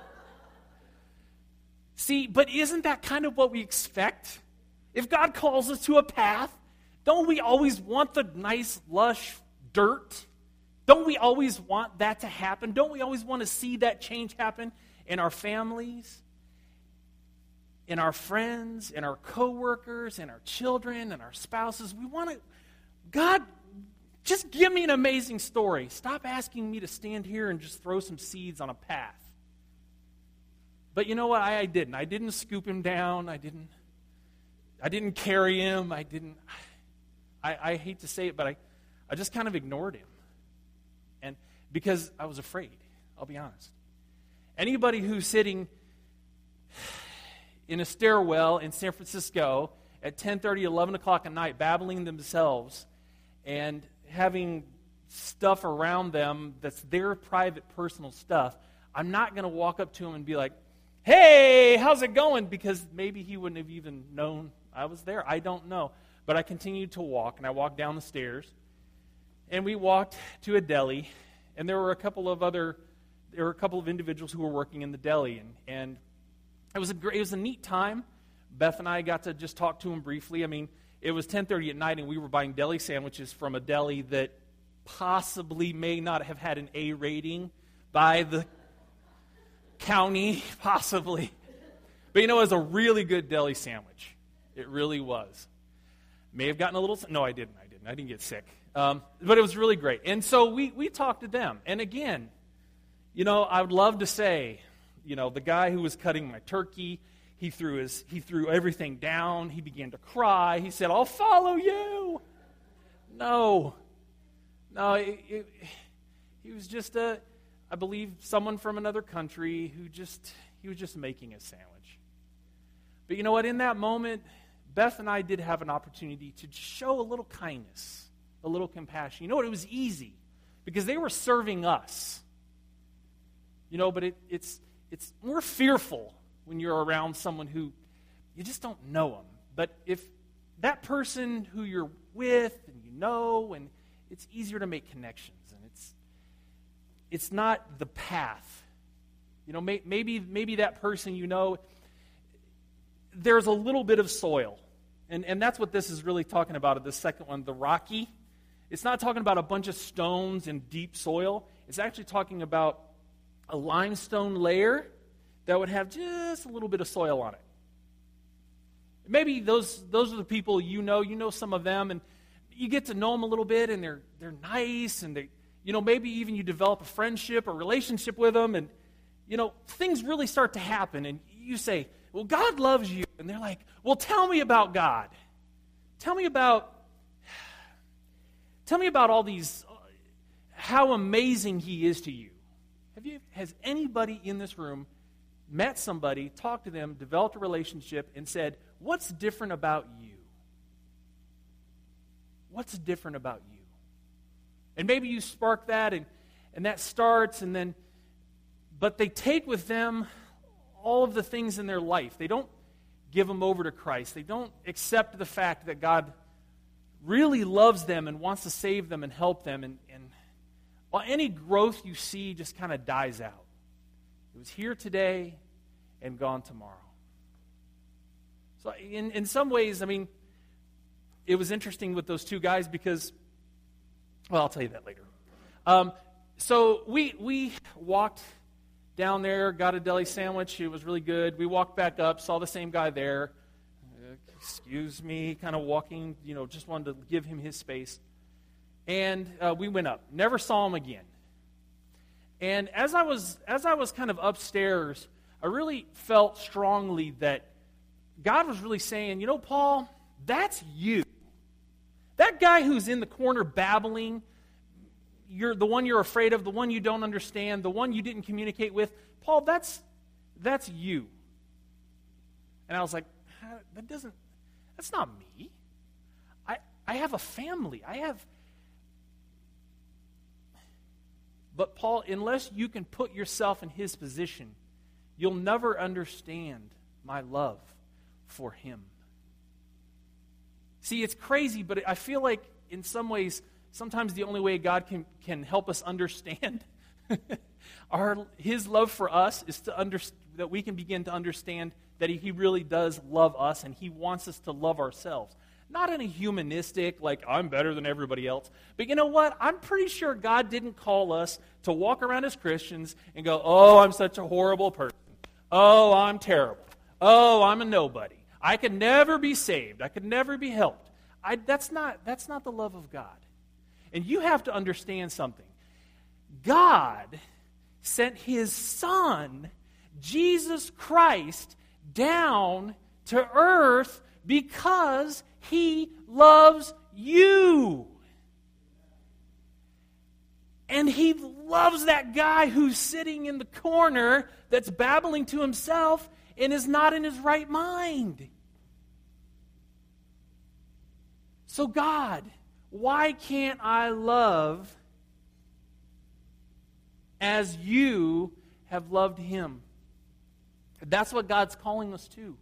See, 1.97 2.27
but 2.27 2.51
isn't 2.51 2.83
that 2.83 3.03
kind 3.03 3.25
of 3.25 3.37
what 3.37 3.51
we 3.51 3.61
expect? 3.61 4.41
If 4.95 5.09
God 5.09 5.35
calls 5.35 5.71
us 5.71 5.85
to 5.87 5.99
a 5.99 6.03
path, 6.03 6.53
don't 7.07 7.29
we 7.29 7.41
always 7.41 7.81
want 7.81 8.15
the 8.15 8.25
nice, 8.35 8.81
lush 8.91 9.37
dirt? 9.73 10.27
Don't 10.87 11.07
we 11.07 11.17
always 11.17 11.61
want 11.61 11.99
that 12.01 12.21
to 12.21 12.27
happen? 12.27 12.73
Don't 12.73 12.93
we 12.93 13.01
always 13.01 13.25
want 13.25 13.41
to 13.41 13.47
see 13.47 13.79
that 13.79 14.01
change 14.01 14.35
happen 14.37 14.73
in 15.07 15.21
our 15.21 15.31
families, 15.31 16.21
in 17.87 18.01
our 18.01 18.13
friends, 18.13 18.91
in 18.91 19.05
our 19.05 19.17
coworkers, 19.17 20.19
in 20.19 20.29
our 20.29 20.41
children, 20.45 21.13
and 21.13 21.23
our 21.23 21.33
spouses? 21.33 21.95
We 21.95 22.07
want 22.07 22.31
to, 22.31 22.41
God, 23.13 23.43
just 24.25 24.51
give 24.51 24.73
me 24.73 24.83
an 24.83 24.91
amazing 24.91 25.39
story. 25.39 25.87
Stop 25.91 26.23
asking 26.25 26.69
me 26.69 26.81
to 26.81 26.89
stand 26.89 27.25
here 27.25 27.51
and 27.51 27.61
just 27.61 27.85
throw 27.85 28.01
some 28.01 28.19
seeds 28.19 28.61
on 28.61 28.69
a 28.69 28.75
path. 28.75 29.15
But 30.95 31.07
you 31.07 31.15
know 31.15 31.29
what? 31.29 31.41
I, 31.41 31.61
I 31.61 31.67
didn't. 31.67 31.95
I 31.95 32.05
didn't 32.05 32.33
scoop 32.33 32.67
him 32.67 32.83
down. 32.83 33.29
I 33.29 33.37
didn't. 33.37 33.69
I 34.83 34.89
didn't 34.89 35.13
carry 35.13 35.61
him. 35.61 35.93
I 35.93 36.03
didn't. 36.03 36.37
I, 36.49 36.55
I 37.55 37.77
hate 37.77 38.01
to 38.01 38.09
say 38.09 38.29
it, 38.29 38.37
but 38.37 38.47
I, 38.47 38.57
I 39.11 39.15
just 39.15 39.33
kind 39.33 39.47
of 39.47 39.55
ignored 39.55 39.95
him 39.95 40.07
And 41.23 41.37
because 41.73 42.11
I 42.19 42.27
was 42.27 42.39
afraid. 42.39 42.71
I'll 43.19 43.27
be 43.27 43.39
honest. 43.39 43.71
Anybody 44.59 45.01
who's 45.01 45.27
sitting 45.27 45.69
in 47.69 47.81
a 47.81 47.85
stairwell 47.85 48.59
in 48.59 48.73
San 48.73 48.93
Francisco 48.93 49.71
at 50.03 50.17
10:30, 50.19 50.63
11 50.63 50.95
o'clock 50.95 51.27
at 51.27 51.33
night, 51.33 51.59
babbling 51.59 52.05
themselves 52.05 52.87
and 53.45 53.83
having 54.09 54.65
stuff 55.09 55.65
around 55.65 56.13
them 56.13 56.55
that's 56.61 56.81
their 56.83 57.15
private, 57.15 57.65
personal 57.75 58.13
stuff, 58.13 58.57
I'm 58.95 59.11
not 59.11 59.35
going 59.35 59.45
to 59.45 59.49
walk 59.49 59.81
up 59.81 59.93
to 59.95 60.07
him 60.07 60.15
and 60.15 60.25
be 60.25 60.37
like, 60.37 60.53
"Hey, 61.03 61.77
how's 61.77 62.03
it 62.03 62.15
going?" 62.15 62.47
Because 62.47 62.85
maybe 62.93 63.23
he 63.23 63.37
wouldn't 63.37 63.59
have 63.59 63.71
even 63.71 64.05
known 64.13 64.53
I 64.75 64.87
was 64.87 65.03
there. 65.03 65.29
I 65.29 65.39
don't 65.39 65.69
know. 65.69 65.93
But 66.27 66.37
I 66.37 66.43
continued 66.43 66.93
to 66.93 67.01
walk, 67.01 67.39
and 67.39 67.47
I 67.47 67.51
walked 67.51 67.79
down 67.79 67.95
the 67.95 68.01
stairs, 68.01 68.47
and 69.51 69.65
we 69.65 69.77
walked 69.77 70.17
to 70.43 70.57
a 70.57 70.61
deli 70.61 71.09
and 71.57 71.69
there 71.69 71.79
were 71.79 71.91
a 71.91 71.97
couple 71.97 72.29
of 72.29 72.43
other, 72.43 72.77
there 73.33 73.45
were 73.45 73.51
a 73.51 73.55
couple 73.55 73.79
of 73.79 73.89
individuals 73.89 74.31
who 74.31 74.43
were 74.43 74.51
working 74.51 74.83
in 74.83 74.93
the 74.93 74.99
deli. 74.99 75.39
And, 75.39 75.55
and 75.67 75.97
it, 76.75 76.79
was 76.79 76.91
a 76.91 76.95
great, 76.95 77.17
it 77.17 77.21
was 77.21 77.33
a 77.33 77.39
neat 77.39 77.63
time. 77.63 78.05
Beth 78.57 78.79
and 78.79 78.89
I 78.89 79.03
got 79.03 79.25
to 79.25 79.35
just 79.35 79.57
talk 79.57 79.81
to 79.81 79.93
him 79.93 80.01
briefly. 80.01 80.45
I 80.45 80.47
mean, 80.47 80.69
it 81.01 81.13
was 81.13 81.27
10.30 81.27 81.71
at 81.71 81.77
night, 81.77 81.99
and 81.99 82.09
we 82.09 82.19
were 82.19 82.29
buying 82.29 82.53
deli 82.53 82.79
sandwiches 82.79 83.33
from 83.33 83.55
a 83.55 83.61
deli 83.61 84.03
that 84.03 84.33
possibly 84.85 85.73
may 85.73 86.01
not 86.01 86.23
have 86.25 86.39
had 86.39 86.59
an 86.59 86.69
A 86.75 86.93
rating 86.93 87.51
by 87.93 88.23
the 88.23 88.47
county, 89.79 90.45
possibly. 90.61 91.31
But 92.13 92.23
you 92.23 92.29
know, 92.29 92.39
it 92.39 92.43
was 92.43 92.53
a 92.53 92.59
really 92.59 93.05
good 93.05 93.29
deli 93.29 93.55
sandwich. 93.55 94.15
It 94.55 94.69
really 94.69 95.01
was. 95.01 95.49
May 96.37 96.49
have 96.49 96.59
gotten 96.59 96.77
a 96.77 96.81
little. 96.81 96.99
No, 97.09 97.25
I 97.25 97.33
didn't. 97.33 97.57
I 97.61 97.67
didn't. 97.67 97.89
I 97.89 97.95
didn't 97.95 98.09
get 98.09 98.21
sick. 98.21 98.45
Um, 98.75 99.03
but 99.23 99.39
it 99.39 99.41
was 99.41 99.57
really 99.57 99.75
great. 99.75 100.03
And 100.05 100.23
so 100.23 100.51
we, 100.51 100.71
we 100.71 100.91
talked 100.91 101.23
to 101.23 101.29
them. 101.29 101.61
And 101.65 101.81
again, 101.81 102.29
you 103.15 103.25
know, 103.25 103.43
I 103.43 103.63
would 103.63 103.73
love 103.73 104.01
to 104.01 104.07
say, 104.07 104.61
you 105.07 105.17
know, 105.17 105.31
the 105.31 105.41
guy 105.41 105.71
who 105.71 105.81
was 105.81 105.97
cutting 105.97 106.31
my 106.31 106.41
turkey, 106.41 107.01
he 107.39 107.49
threw, 107.49 107.77
his, 107.77 108.05
he 108.09 108.21
threw 108.21 108.51
everything 108.51 108.97
down. 108.97 109.49
He 109.49 109.63
began 109.63 109.93
to 109.93 109.99
cry. 109.99 110.59
He 110.59 110.71
said, 110.71 110.91
I'll 110.91 111.07
follow 111.07 111.55
you. 111.55 112.21
No. 113.17 113.75
No, 114.75 114.93
it, 114.93 115.21
it, 115.31 115.47
he 116.45 116.53
was 116.53 116.67
just 116.67 116.97
a, 116.97 117.19
I 117.71 117.77
believe, 117.77 118.13
someone 118.21 118.59
from 118.59 118.77
another 118.77 119.01
country 119.01 119.73
who 119.75 119.89
just, 119.89 120.33
he 120.61 120.69
was 120.69 120.77
just 120.77 120.99
making 120.99 121.33
a 121.33 121.41
sandwich. 121.41 121.99
But 123.09 123.17
you 123.17 123.23
know 123.23 123.33
what? 123.33 123.47
In 123.47 123.59
that 123.59 123.79
moment, 123.79 124.23
Beth 124.77 125.01
and 125.01 125.11
I 125.11 125.23
did 125.23 125.41
have 125.41 125.61
an 125.61 125.71
opportunity 125.71 126.33
to 126.39 126.47
show 126.53 127.01
a 127.01 127.03
little 127.03 127.25
kindness 127.25 128.07
a 128.47 128.49
little 128.49 128.69
compassion. 128.69 129.25
You 129.25 129.29
know 129.29 129.37
what? 129.37 129.45
It 129.45 129.51
was 129.51 129.67
easy 129.67 130.15
because 130.65 130.87
they 130.87 130.97
were 130.97 131.11
serving 131.11 131.67
us. 131.67 132.21
You 133.71 133.79
know, 133.79 133.91
but 133.91 134.05
it, 134.05 134.17
it's, 134.31 134.61
it's 134.91 135.13
more 135.23 135.41
fearful 135.41 136.15
when 136.45 136.61
you're 136.61 136.85
around 136.85 137.17
someone 137.17 137.49
who 137.49 137.73
you 138.37 138.45
just 138.45 138.63
don't 138.63 138.79
know 138.87 139.11
them. 139.11 139.25
But 139.57 139.71
if 139.85 140.03
that 140.61 140.83
person 140.85 141.45
who 141.45 141.63
you're 141.63 141.91
with 142.15 142.57
and 142.69 142.81
you 142.85 142.93
know, 142.93 143.55
and 143.55 143.69
it's 144.11 144.27
easier 144.33 144.61
to 144.61 144.67
make 144.67 144.91
connections, 144.91 145.39
and 145.51 145.61
it's, 145.65 145.95
it's 147.11 147.33
not 147.33 147.79
the 147.79 147.87
path. 147.87 148.63
You 149.47 149.53
know, 149.53 149.61
may, 149.61 149.83
maybe, 149.85 150.21
maybe 150.21 150.57
that 150.57 150.81
person 150.81 151.17
you 151.17 151.27
know, 151.27 151.59
there's 153.13 153.47
a 153.47 153.53
little 153.53 153.83
bit 153.83 153.99
of 153.99 154.11
soil. 154.11 154.59
And, 155.09 155.25
and 155.25 155.41
that's 155.41 155.59
what 155.59 155.73
this 155.73 155.91
is 155.91 156.05
really 156.05 156.25
talking 156.25 156.57
about, 156.57 156.83
the 156.83 156.93
second 156.93 157.27
one, 157.27 157.45
the 157.45 157.55
rocky. 157.55 158.09
It's 158.71 158.83
not 158.83 158.99
talking 158.99 159.21
about 159.21 159.39
a 159.39 159.43
bunch 159.43 159.69
of 159.69 159.77
stones 159.77 160.49
and 160.49 160.69
deep 160.69 160.97
soil. 160.97 161.47
It's 161.69 161.79
actually 161.79 162.05
talking 162.05 162.43
about 162.43 162.81
a 163.49 163.57
limestone 163.57 164.35
layer 164.35 164.87
that 165.47 165.59
would 165.59 165.69
have 165.69 165.91
just 165.91 166.45
a 166.45 166.49
little 166.49 166.69
bit 166.69 166.81
of 166.81 166.89
soil 166.89 167.23
on 167.23 167.35
it. 167.35 167.41
Maybe 169.07 169.39
those, 169.39 169.81
those 169.91 170.13
are 170.13 170.17
the 170.17 170.25
people 170.25 170.61
you 170.61 170.83
know. 170.83 171.01
You 171.01 171.15
know 171.15 171.31
some 171.31 171.53
of 171.53 171.63
them, 171.63 171.93
and 171.93 172.01
you 172.53 172.69
get 172.69 172.87
to 172.87 172.95
know 172.95 173.13
them 173.13 173.23
a 173.23 173.27
little 173.27 173.45
bit, 173.45 173.71
and 173.71 173.83
they're, 173.85 174.01
they're 174.19 174.35
nice, 174.43 175.05
and 175.05 175.17
they, 175.17 175.29
you 175.63 175.73
know, 175.73 175.81
maybe 175.81 176.11
even 176.11 176.35
you 176.35 176.43
develop 176.43 176.81
a 176.81 176.85
friendship 176.85 177.47
or 177.47 177.55
relationship 177.55 178.19
with 178.19 178.35
them, 178.35 178.57
and, 178.57 178.69
you 179.29 179.37
know, 179.37 179.53
things 179.69 180.03
really 180.03 180.27
start 180.27 180.55
to 180.55 180.59
happen, 180.59 181.07
and 181.07 181.21
you 181.41 181.57
say, 181.57 181.87
Well, 182.17 182.25
God 182.25 182.59
loves 182.59 182.91
you. 182.91 183.05
And 183.19 183.29
they're 183.29 183.39
like, 183.39 183.61
Well, 183.83 183.95
tell 183.95 184.27
me 184.27 184.41
about 184.41 184.73
God. 184.73 185.11
Tell 185.99 186.15
me 186.15 186.25
about. 186.25 186.73
Tell 188.65 188.79
me 188.79 188.87
about 188.87 189.11
all 189.11 189.23
these, 189.23 189.67
how 190.53 190.93
amazing 190.93 191.61
He 191.61 191.87
is 191.87 192.01
to 192.01 192.11
you. 192.11 192.31
Have 192.95 193.05
you, 193.05 193.21
has 193.33 193.55
anybody 193.63 194.19
in 194.25 194.39
this 194.39 194.59
room 194.59 194.87
met 195.51 195.79
somebody, 195.79 196.31
talked 196.31 196.65
to 196.65 196.71
them, 196.71 196.95
developed 196.95 197.37
a 197.37 197.39
relationship, 197.39 198.11
and 198.17 198.27
said, 198.27 198.57
What's 198.79 199.11
different 199.11 199.53
about 199.53 199.87
you? 200.01 200.17
What's 202.51 202.79
different 202.79 203.19
about 203.19 203.43
you? 203.53 203.59
And 204.79 204.89
maybe 204.89 205.09
you 205.09 205.21
spark 205.21 205.67
that 205.67 205.93
and, 205.93 206.07
and 206.55 206.65
that 206.65 206.81
starts, 206.81 207.43
and 207.43 207.55
then, 207.55 207.75
but 208.81 208.97
they 208.97 209.11
take 209.11 209.47
with 209.47 209.69
them 209.69 210.07
all 210.87 211.03
of 211.03 211.15
the 211.15 211.23
things 211.23 211.59
in 211.59 211.67
their 211.67 211.81
life. 211.81 212.17
They 212.17 212.29
don't 212.29 212.49
give 213.11 213.27
them 213.27 213.43
over 213.43 213.65
to 213.65 213.73
Christ. 213.73 214.15
They 214.15 214.23
don't 214.23 214.53
accept 214.69 215.19
the 215.19 215.27
fact 215.27 215.67
that 215.67 215.81
God 215.81 216.13
really 217.05 217.43
loves 217.43 217.87
them 217.87 218.07
and 218.07 218.21
wants 218.21 218.45
to 218.45 218.51
save 218.51 218.89
them 218.89 219.03
and 219.03 219.13
help 219.13 219.43
them. 219.43 219.65
And, 219.65 219.79
and 219.93 220.11
well, 220.93 221.03
any 221.05 221.29
growth 221.29 221.85
you 221.85 221.97
see 221.97 222.35
just 222.35 222.57
kind 222.57 222.73
of 222.73 222.87
dies 222.87 223.21
out. 223.21 223.45
It 224.37 224.39
was 224.39 224.49
here 224.49 224.77
today 224.77 225.35
and 226.03 226.21
gone 226.21 226.43
tomorrow. 226.43 226.75
So, 228.63 228.73
in, 228.79 229.11
in 229.11 229.27
some 229.27 229.51
ways, 229.51 229.83
I 229.83 229.87
mean, 229.87 230.07
it 231.27 231.35
was 231.35 231.51
interesting 231.51 231.95
with 231.95 232.07
those 232.07 232.25
two 232.25 232.39
guys 232.39 232.69
because, 232.69 233.13
well, 234.31 234.43
I'll 234.43 234.49
tell 234.49 234.63
you 234.63 234.69
that 234.69 234.87
later. 234.87 235.03
Um, 235.67 235.93
so, 236.37 236.83
we, 236.87 237.15
we 237.19 237.53
walked 237.75 238.23
down 238.97 239.23
there, 239.23 239.53
got 239.53 239.75
a 239.75 239.81
deli 239.81 240.05
sandwich. 240.05 240.61
It 240.61 240.69
was 240.69 240.85
really 240.85 241.01
good. 241.01 241.39
We 241.39 241.47
walked 241.47 241.77
back 241.77 242.01
up, 242.01 242.21
saw 242.21 242.39
the 242.39 242.47
same 242.47 242.71
guy 242.71 242.91
there. 242.91 243.33
Excuse 244.37 245.03
me, 245.03 245.35
kind 245.35 245.57
of 245.57 245.63
walking, 245.63 246.17
you 246.25 246.35
know, 246.35 246.47
just 246.47 246.69
wanted 246.69 246.87
to 246.87 246.97
give 247.11 247.25
him 247.25 247.39
his 247.39 247.57
space. 247.57 247.99
And 248.87 249.31
uh, 249.41 249.55
we 249.57 249.69
went 249.69 249.87
up. 249.87 250.03
Never 250.13 250.39
saw 250.39 250.67
him 250.67 250.75
again. 250.75 251.05
And 252.41 252.69
as 252.71 252.95
I 252.95 253.03
was 253.03 253.39
as 253.49 253.65
I 253.65 253.75
was 253.75 253.93
kind 253.93 254.11
of 254.11 254.19
upstairs, 254.23 255.09
I 255.43 255.47
really 255.47 255.87
felt 255.95 256.39
strongly 256.39 257.15
that 257.21 257.47
God 258.23 258.47
was 258.47 258.61
really 258.61 258.79
saying, 258.79 259.21
you 259.21 259.27
know, 259.27 259.39
Paul, 259.39 259.89
that's 260.27 260.63
you. 260.75 261.03
That 262.17 262.41
guy 262.41 262.63
who's 262.63 262.89
in 262.89 263.01
the 263.01 263.07
corner 263.07 263.45
babbling, 263.45 264.23
you're 265.31 265.55
the 265.55 265.67
one 265.67 265.87
you're 265.87 266.01
afraid 266.01 266.33
of, 266.33 266.45
the 266.45 266.51
one 266.51 266.71
you 266.71 266.81
don't 266.81 267.03
understand, 267.03 267.63
the 267.63 267.71
one 267.71 267.93
you 267.93 268.03
didn't 268.03 268.23
communicate 268.23 268.73
with, 268.75 268.93
Paul, 269.23 269.43
that's 269.43 269.81
that's 270.41 270.69
you. 270.69 271.07
And 272.69 272.77
I 272.77 272.83
was 272.83 272.93
like, 272.93 273.05
that 273.75 273.89
doesn't 273.89 274.15
that's 274.77 274.93
not 274.93 275.09
me. 275.19 275.51
I 276.47 276.59
I 276.87 276.95
have 276.95 277.15
a 277.15 277.19
family. 277.19 277.83
I 277.87 277.99
have 277.99 278.25
But 281.57 281.75
Paul, 281.75 282.05
unless 282.07 282.51
you 282.55 282.69
can 282.69 282.85
put 282.85 283.15
yourself 283.15 283.63
in 283.63 283.71
his 283.71 283.97
position, 283.97 284.55
you'll 285.17 285.35
never 285.35 285.81
understand 285.81 286.69
my 287.05 287.23
love 287.23 287.59
for 288.27 288.51
him. 288.51 288.83
See, 290.83 291.03
it's 291.03 291.15
crazy, 291.15 291.63
but 291.63 291.83
I 291.89 291.95
feel 291.95 292.23
like 292.23 292.43
in 292.71 292.83
some 292.83 293.09
ways, 293.09 293.41
sometimes 293.77 294.15
the 294.15 294.25
only 294.25 294.41
way 294.41 294.57
God 294.59 294.87
can, 294.87 295.05
can 295.25 295.43
help 295.43 295.69
us 295.69 295.83
understand 295.83 296.65
our, 297.91 298.27
his 298.37 298.67
love 298.67 298.91
for 298.91 299.13
us 299.13 299.45
is 299.47 299.61
to 299.61 299.79
under, 299.79 300.01
that 300.37 300.51
we 300.51 300.63
can 300.63 300.75
begin 300.75 301.05
to 301.05 301.13
understand 301.13 301.73
that 301.99 302.11
he 302.11 302.31
really 302.31 302.65
does 302.65 303.01
love 303.09 303.37
us 303.39 303.65
and 303.65 303.75
he 303.75 303.91
wants 303.91 304.29
us 304.29 304.39
to 304.41 304.53
love 304.53 304.81
ourselves. 304.81 305.37
Not 305.69 305.93
in 305.93 306.01
a 306.01 306.05
humanistic, 306.05 307.01
like, 307.01 307.23
I'm 307.29 307.49
better 307.49 307.75
than 307.75 307.87
everybody 307.87 308.27
else. 308.27 308.51
But 308.77 308.89
you 308.89 308.95
know 308.95 309.07
what? 309.07 309.37
I'm 309.41 309.59
pretty 309.59 309.89
sure 309.89 310.15
God 310.15 310.49
didn't 310.49 310.77
call 310.77 311.13
us 311.13 311.39
to 311.65 311.73
walk 311.73 312.03
around 312.03 312.25
as 312.25 312.37
Christians 312.37 312.95
and 313.15 313.25
go, 313.25 313.41
oh, 313.43 313.79
I'm 313.79 313.93
such 313.93 314.17
a 314.19 314.27
horrible 314.27 314.71
person. 314.71 314.97
Oh, 315.51 315.93
I'm 315.93 316.19
terrible. 316.19 316.65
Oh, 317.01 317.43
I'm 317.43 317.61
a 317.63 317.65
nobody. 317.65 318.17
I 318.41 318.57
could 318.57 318.73
never 318.73 319.19
be 319.19 319.35
saved. 319.35 319.83
I 319.83 319.89
could 319.89 320.05
never 320.05 320.39
be 320.39 320.51
helped. 320.51 320.89
I, 321.23 321.37
that's, 321.37 321.73
not, 321.73 322.05
that's 322.05 322.29
not 322.29 322.45
the 322.45 322.53
love 322.53 322.77
of 322.77 322.93
God. 322.93 323.17
And 323.97 324.05
you 324.05 324.21
have 324.21 324.45
to 324.45 324.55
understand 324.55 325.11
something. 325.11 325.47
God 326.45 327.19
sent 327.81 328.19
his 328.19 328.53
Son, 328.53 329.51
Jesus 330.03 330.69
Christ, 330.69 331.57
down 331.95 332.75
to 333.07 333.27
earth 333.33 334.03
because 334.27 335.23
he 335.49 335.93
loves 336.07 336.75
you. 336.95 337.87
And 340.69 340.91
he 340.91 341.15
loves 341.15 341.87
that 341.87 342.15
guy 342.15 342.51
who's 342.51 342.77
sitting 342.77 343.25
in 343.25 343.39
the 343.39 343.47
corner 343.47 344.29
that's 344.51 344.69
babbling 344.69 345.25
to 345.27 345.41
himself 345.41 346.07
and 346.37 346.53
is 346.53 346.69
not 346.69 346.93
in 346.93 347.03
his 347.03 347.19
right 347.19 347.49
mind. 347.49 348.29
So, 351.47 351.67
God, 351.67 352.25
why 352.81 353.13
can't 353.13 353.61
I 353.63 353.91
love 353.91 354.73
as 357.21 357.57
you 357.57 358.33
have 358.67 358.93
loved 358.93 359.19
him? 359.19 359.63
That's 360.85 361.13
what 361.13 361.29
God's 361.29 361.57
calling 361.57 361.95
us 361.95 362.07
to. 362.09 362.37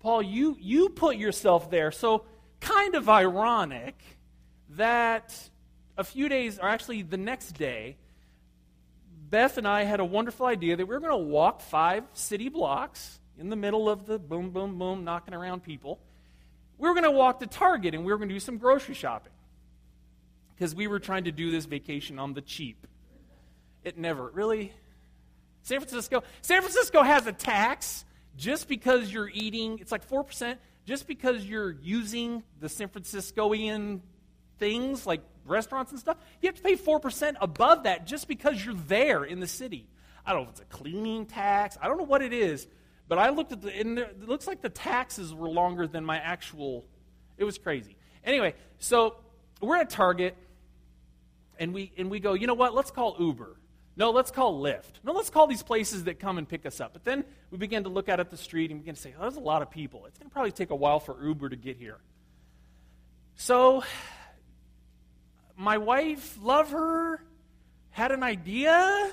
Paul, 0.00 0.22
you, 0.22 0.56
you 0.60 0.88
put 0.90 1.16
yourself 1.16 1.70
there. 1.70 1.90
So, 1.90 2.24
kind 2.60 2.94
of 2.94 3.08
ironic 3.08 4.00
that 4.70 5.34
a 5.96 6.04
few 6.04 6.28
days, 6.28 6.58
or 6.58 6.68
actually 6.68 7.02
the 7.02 7.16
next 7.16 7.52
day, 7.52 7.96
Beth 9.30 9.58
and 9.58 9.66
I 9.66 9.84
had 9.84 10.00
a 10.00 10.04
wonderful 10.04 10.46
idea 10.46 10.76
that 10.76 10.86
we 10.86 10.94
were 10.94 11.00
going 11.00 11.12
to 11.12 11.16
walk 11.30 11.60
five 11.60 12.04
city 12.12 12.48
blocks 12.48 13.18
in 13.38 13.50
the 13.50 13.56
middle 13.56 13.88
of 13.88 14.06
the 14.06 14.18
boom, 14.18 14.50
boom, 14.50 14.78
boom, 14.78 15.04
knocking 15.04 15.34
around 15.34 15.62
people. 15.62 15.98
We 16.78 16.88
were 16.88 16.94
going 16.94 17.04
to 17.04 17.10
walk 17.10 17.40
to 17.40 17.46
Target 17.46 17.94
and 17.94 18.04
we 18.04 18.12
were 18.12 18.18
going 18.18 18.28
to 18.28 18.34
do 18.34 18.40
some 18.40 18.56
grocery 18.56 18.94
shopping 18.94 19.32
because 20.54 20.74
we 20.74 20.86
were 20.86 21.00
trying 21.00 21.24
to 21.24 21.32
do 21.32 21.50
this 21.50 21.66
vacation 21.66 22.18
on 22.18 22.34
the 22.34 22.40
cheap. 22.40 22.86
It 23.84 23.98
never 23.98 24.28
really. 24.30 24.72
San 25.62 25.80
Francisco, 25.80 26.22
San 26.40 26.62
Francisco 26.62 27.02
has 27.02 27.26
a 27.26 27.32
tax 27.32 28.04
just 28.36 28.68
because 28.68 29.12
you're 29.12 29.28
eating. 29.28 29.78
It's 29.80 29.92
like 29.92 30.04
four 30.04 30.24
percent. 30.24 30.60
Just 30.86 31.06
because 31.06 31.44
you're 31.44 31.72
using 31.82 32.42
the 32.60 32.68
San 32.68 32.88
Franciscoian 32.88 34.00
things 34.58 35.06
like 35.06 35.20
restaurants 35.44 35.90
and 35.90 36.00
stuff, 36.00 36.16
you 36.40 36.48
have 36.48 36.56
to 36.56 36.62
pay 36.62 36.76
four 36.76 36.98
percent 37.00 37.36
above 37.40 37.82
that 37.82 38.06
just 38.06 38.26
because 38.28 38.64
you're 38.64 38.74
there 38.74 39.24
in 39.24 39.40
the 39.40 39.46
city. 39.46 39.86
I 40.24 40.32
don't 40.32 40.42
know 40.42 40.48
if 40.48 40.52
it's 40.52 40.60
a 40.60 40.76
cleaning 40.76 41.26
tax. 41.26 41.76
I 41.80 41.88
don't 41.88 41.98
know 41.98 42.04
what 42.04 42.22
it 42.22 42.32
is, 42.32 42.66
but 43.08 43.18
I 43.18 43.30
looked 43.30 43.52
at 43.52 43.62
the, 43.62 43.74
and 43.74 43.98
it 43.98 44.28
looks 44.28 44.46
like 44.46 44.60
the 44.60 44.68
taxes 44.68 45.34
were 45.34 45.48
longer 45.48 45.86
than 45.86 46.04
my 46.04 46.18
actual. 46.18 46.84
It 47.38 47.44
was 47.44 47.58
crazy. 47.58 47.96
Anyway, 48.22 48.54
so 48.78 49.16
we're 49.60 49.76
at 49.76 49.90
Target, 49.90 50.36
and 51.58 51.72
we 51.72 51.92
and 51.96 52.10
we 52.10 52.20
go. 52.20 52.34
You 52.34 52.46
know 52.46 52.54
what? 52.54 52.74
Let's 52.74 52.90
call 52.90 53.16
Uber. 53.18 53.56
No, 53.96 54.12
let's 54.12 54.30
call 54.30 54.62
Lyft. 54.62 55.02
No, 55.02 55.12
let's 55.12 55.28
call 55.28 55.48
these 55.48 55.64
places 55.64 56.04
that 56.04 56.20
come 56.20 56.38
and 56.38 56.48
pick 56.48 56.64
us 56.64 56.80
up. 56.80 56.92
But 56.92 57.04
then 57.04 57.24
we 57.50 57.58
begin 57.58 57.82
to 57.82 57.88
look 57.88 58.08
out 58.08 58.20
at 58.20 58.30
the 58.30 58.36
street 58.36 58.70
and 58.70 58.78
begin 58.78 58.94
to 58.94 59.00
say, 59.00 59.12
oh, 59.18 59.22
there's 59.22 59.34
a 59.34 59.40
lot 59.40 59.60
of 59.60 59.72
people. 59.72 60.06
It's 60.06 60.16
going 60.20 60.30
to 60.30 60.32
probably 60.32 60.52
take 60.52 60.70
a 60.70 60.76
while 60.76 61.00
for 61.00 61.20
Uber 61.20 61.48
to 61.48 61.56
get 61.56 61.76
here. 61.76 61.98
So, 63.34 63.82
my 65.56 65.78
wife, 65.78 66.38
love 66.40 66.70
her, 66.70 67.20
had 67.90 68.12
an 68.12 68.22
idea 68.22 69.10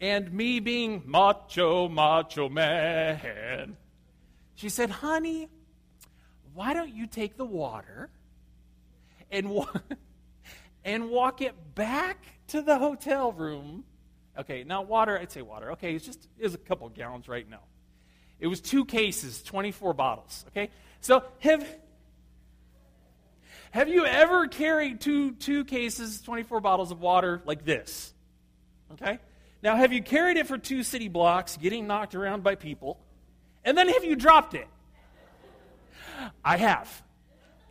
and 0.00 0.32
me 0.32 0.60
being 0.60 1.02
macho, 1.06 1.88
macho 1.88 2.48
man. 2.48 3.76
She 4.54 4.68
said, 4.68 4.90
Honey, 4.90 5.48
why 6.54 6.74
don't 6.74 6.94
you 6.94 7.06
take 7.06 7.36
the 7.36 7.44
water 7.44 8.10
and, 9.30 9.50
wa- 9.50 9.66
and 10.84 11.10
walk 11.10 11.42
it 11.42 11.54
back 11.74 12.24
to 12.48 12.62
the 12.62 12.78
hotel 12.78 13.32
room? 13.32 13.84
Okay, 14.38 14.64
now 14.64 14.82
water, 14.82 15.18
I'd 15.18 15.30
say 15.30 15.42
water. 15.42 15.72
Okay, 15.72 15.94
it's 15.94 16.04
just 16.04 16.28
it's 16.38 16.54
a 16.54 16.58
couple 16.58 16.88
gallons 16.88 17.28
right 17.28 17.48
now. 17.48 17.62
It 18.38 18.46
was 18.46 18.60
two 18.60 18.84
cases, 18.86 19.42
24 19.42 19.92
bottles. 19.92 20.44
Okay, 20.48 20.70
so 21.00 21.24
have 21.40 21.66
have 23.72 23.88
you 23.88 24.06
ever 24.06 24.48
carried 24.48 25.00
two 25.00 25.32
two 25.32 25.64
cases, 25.64 26.22
24 26.22 26.60
bottles 26.60 26.90
of 26.90 27.00
water 27.00 27.42
like 27.44 27.64
this? 27.64 28.14
Okay, 28.92 29.18
Now, 29.62 29.76
have 29.76 29.92
you 29.92 30.02
carried 30.02 30.36
it 30.36 30.46
for 30.46 30.56
two 30.56 30.82
city 30.82 31.08
blocks, 31.08 31.56
getting 31.56 31.86
knocked 31.86 32.14
around 32.14 32.42
by 32.42 32.54
people, 32.54 32.98
and 33.64 33.76
then 33.76 33.88
have 33.88 34.04
you 34.04 34.16
dropped 34.16 34.54
it? 34.54 34.66
I 36.44 36.56
have. 36.56 37.02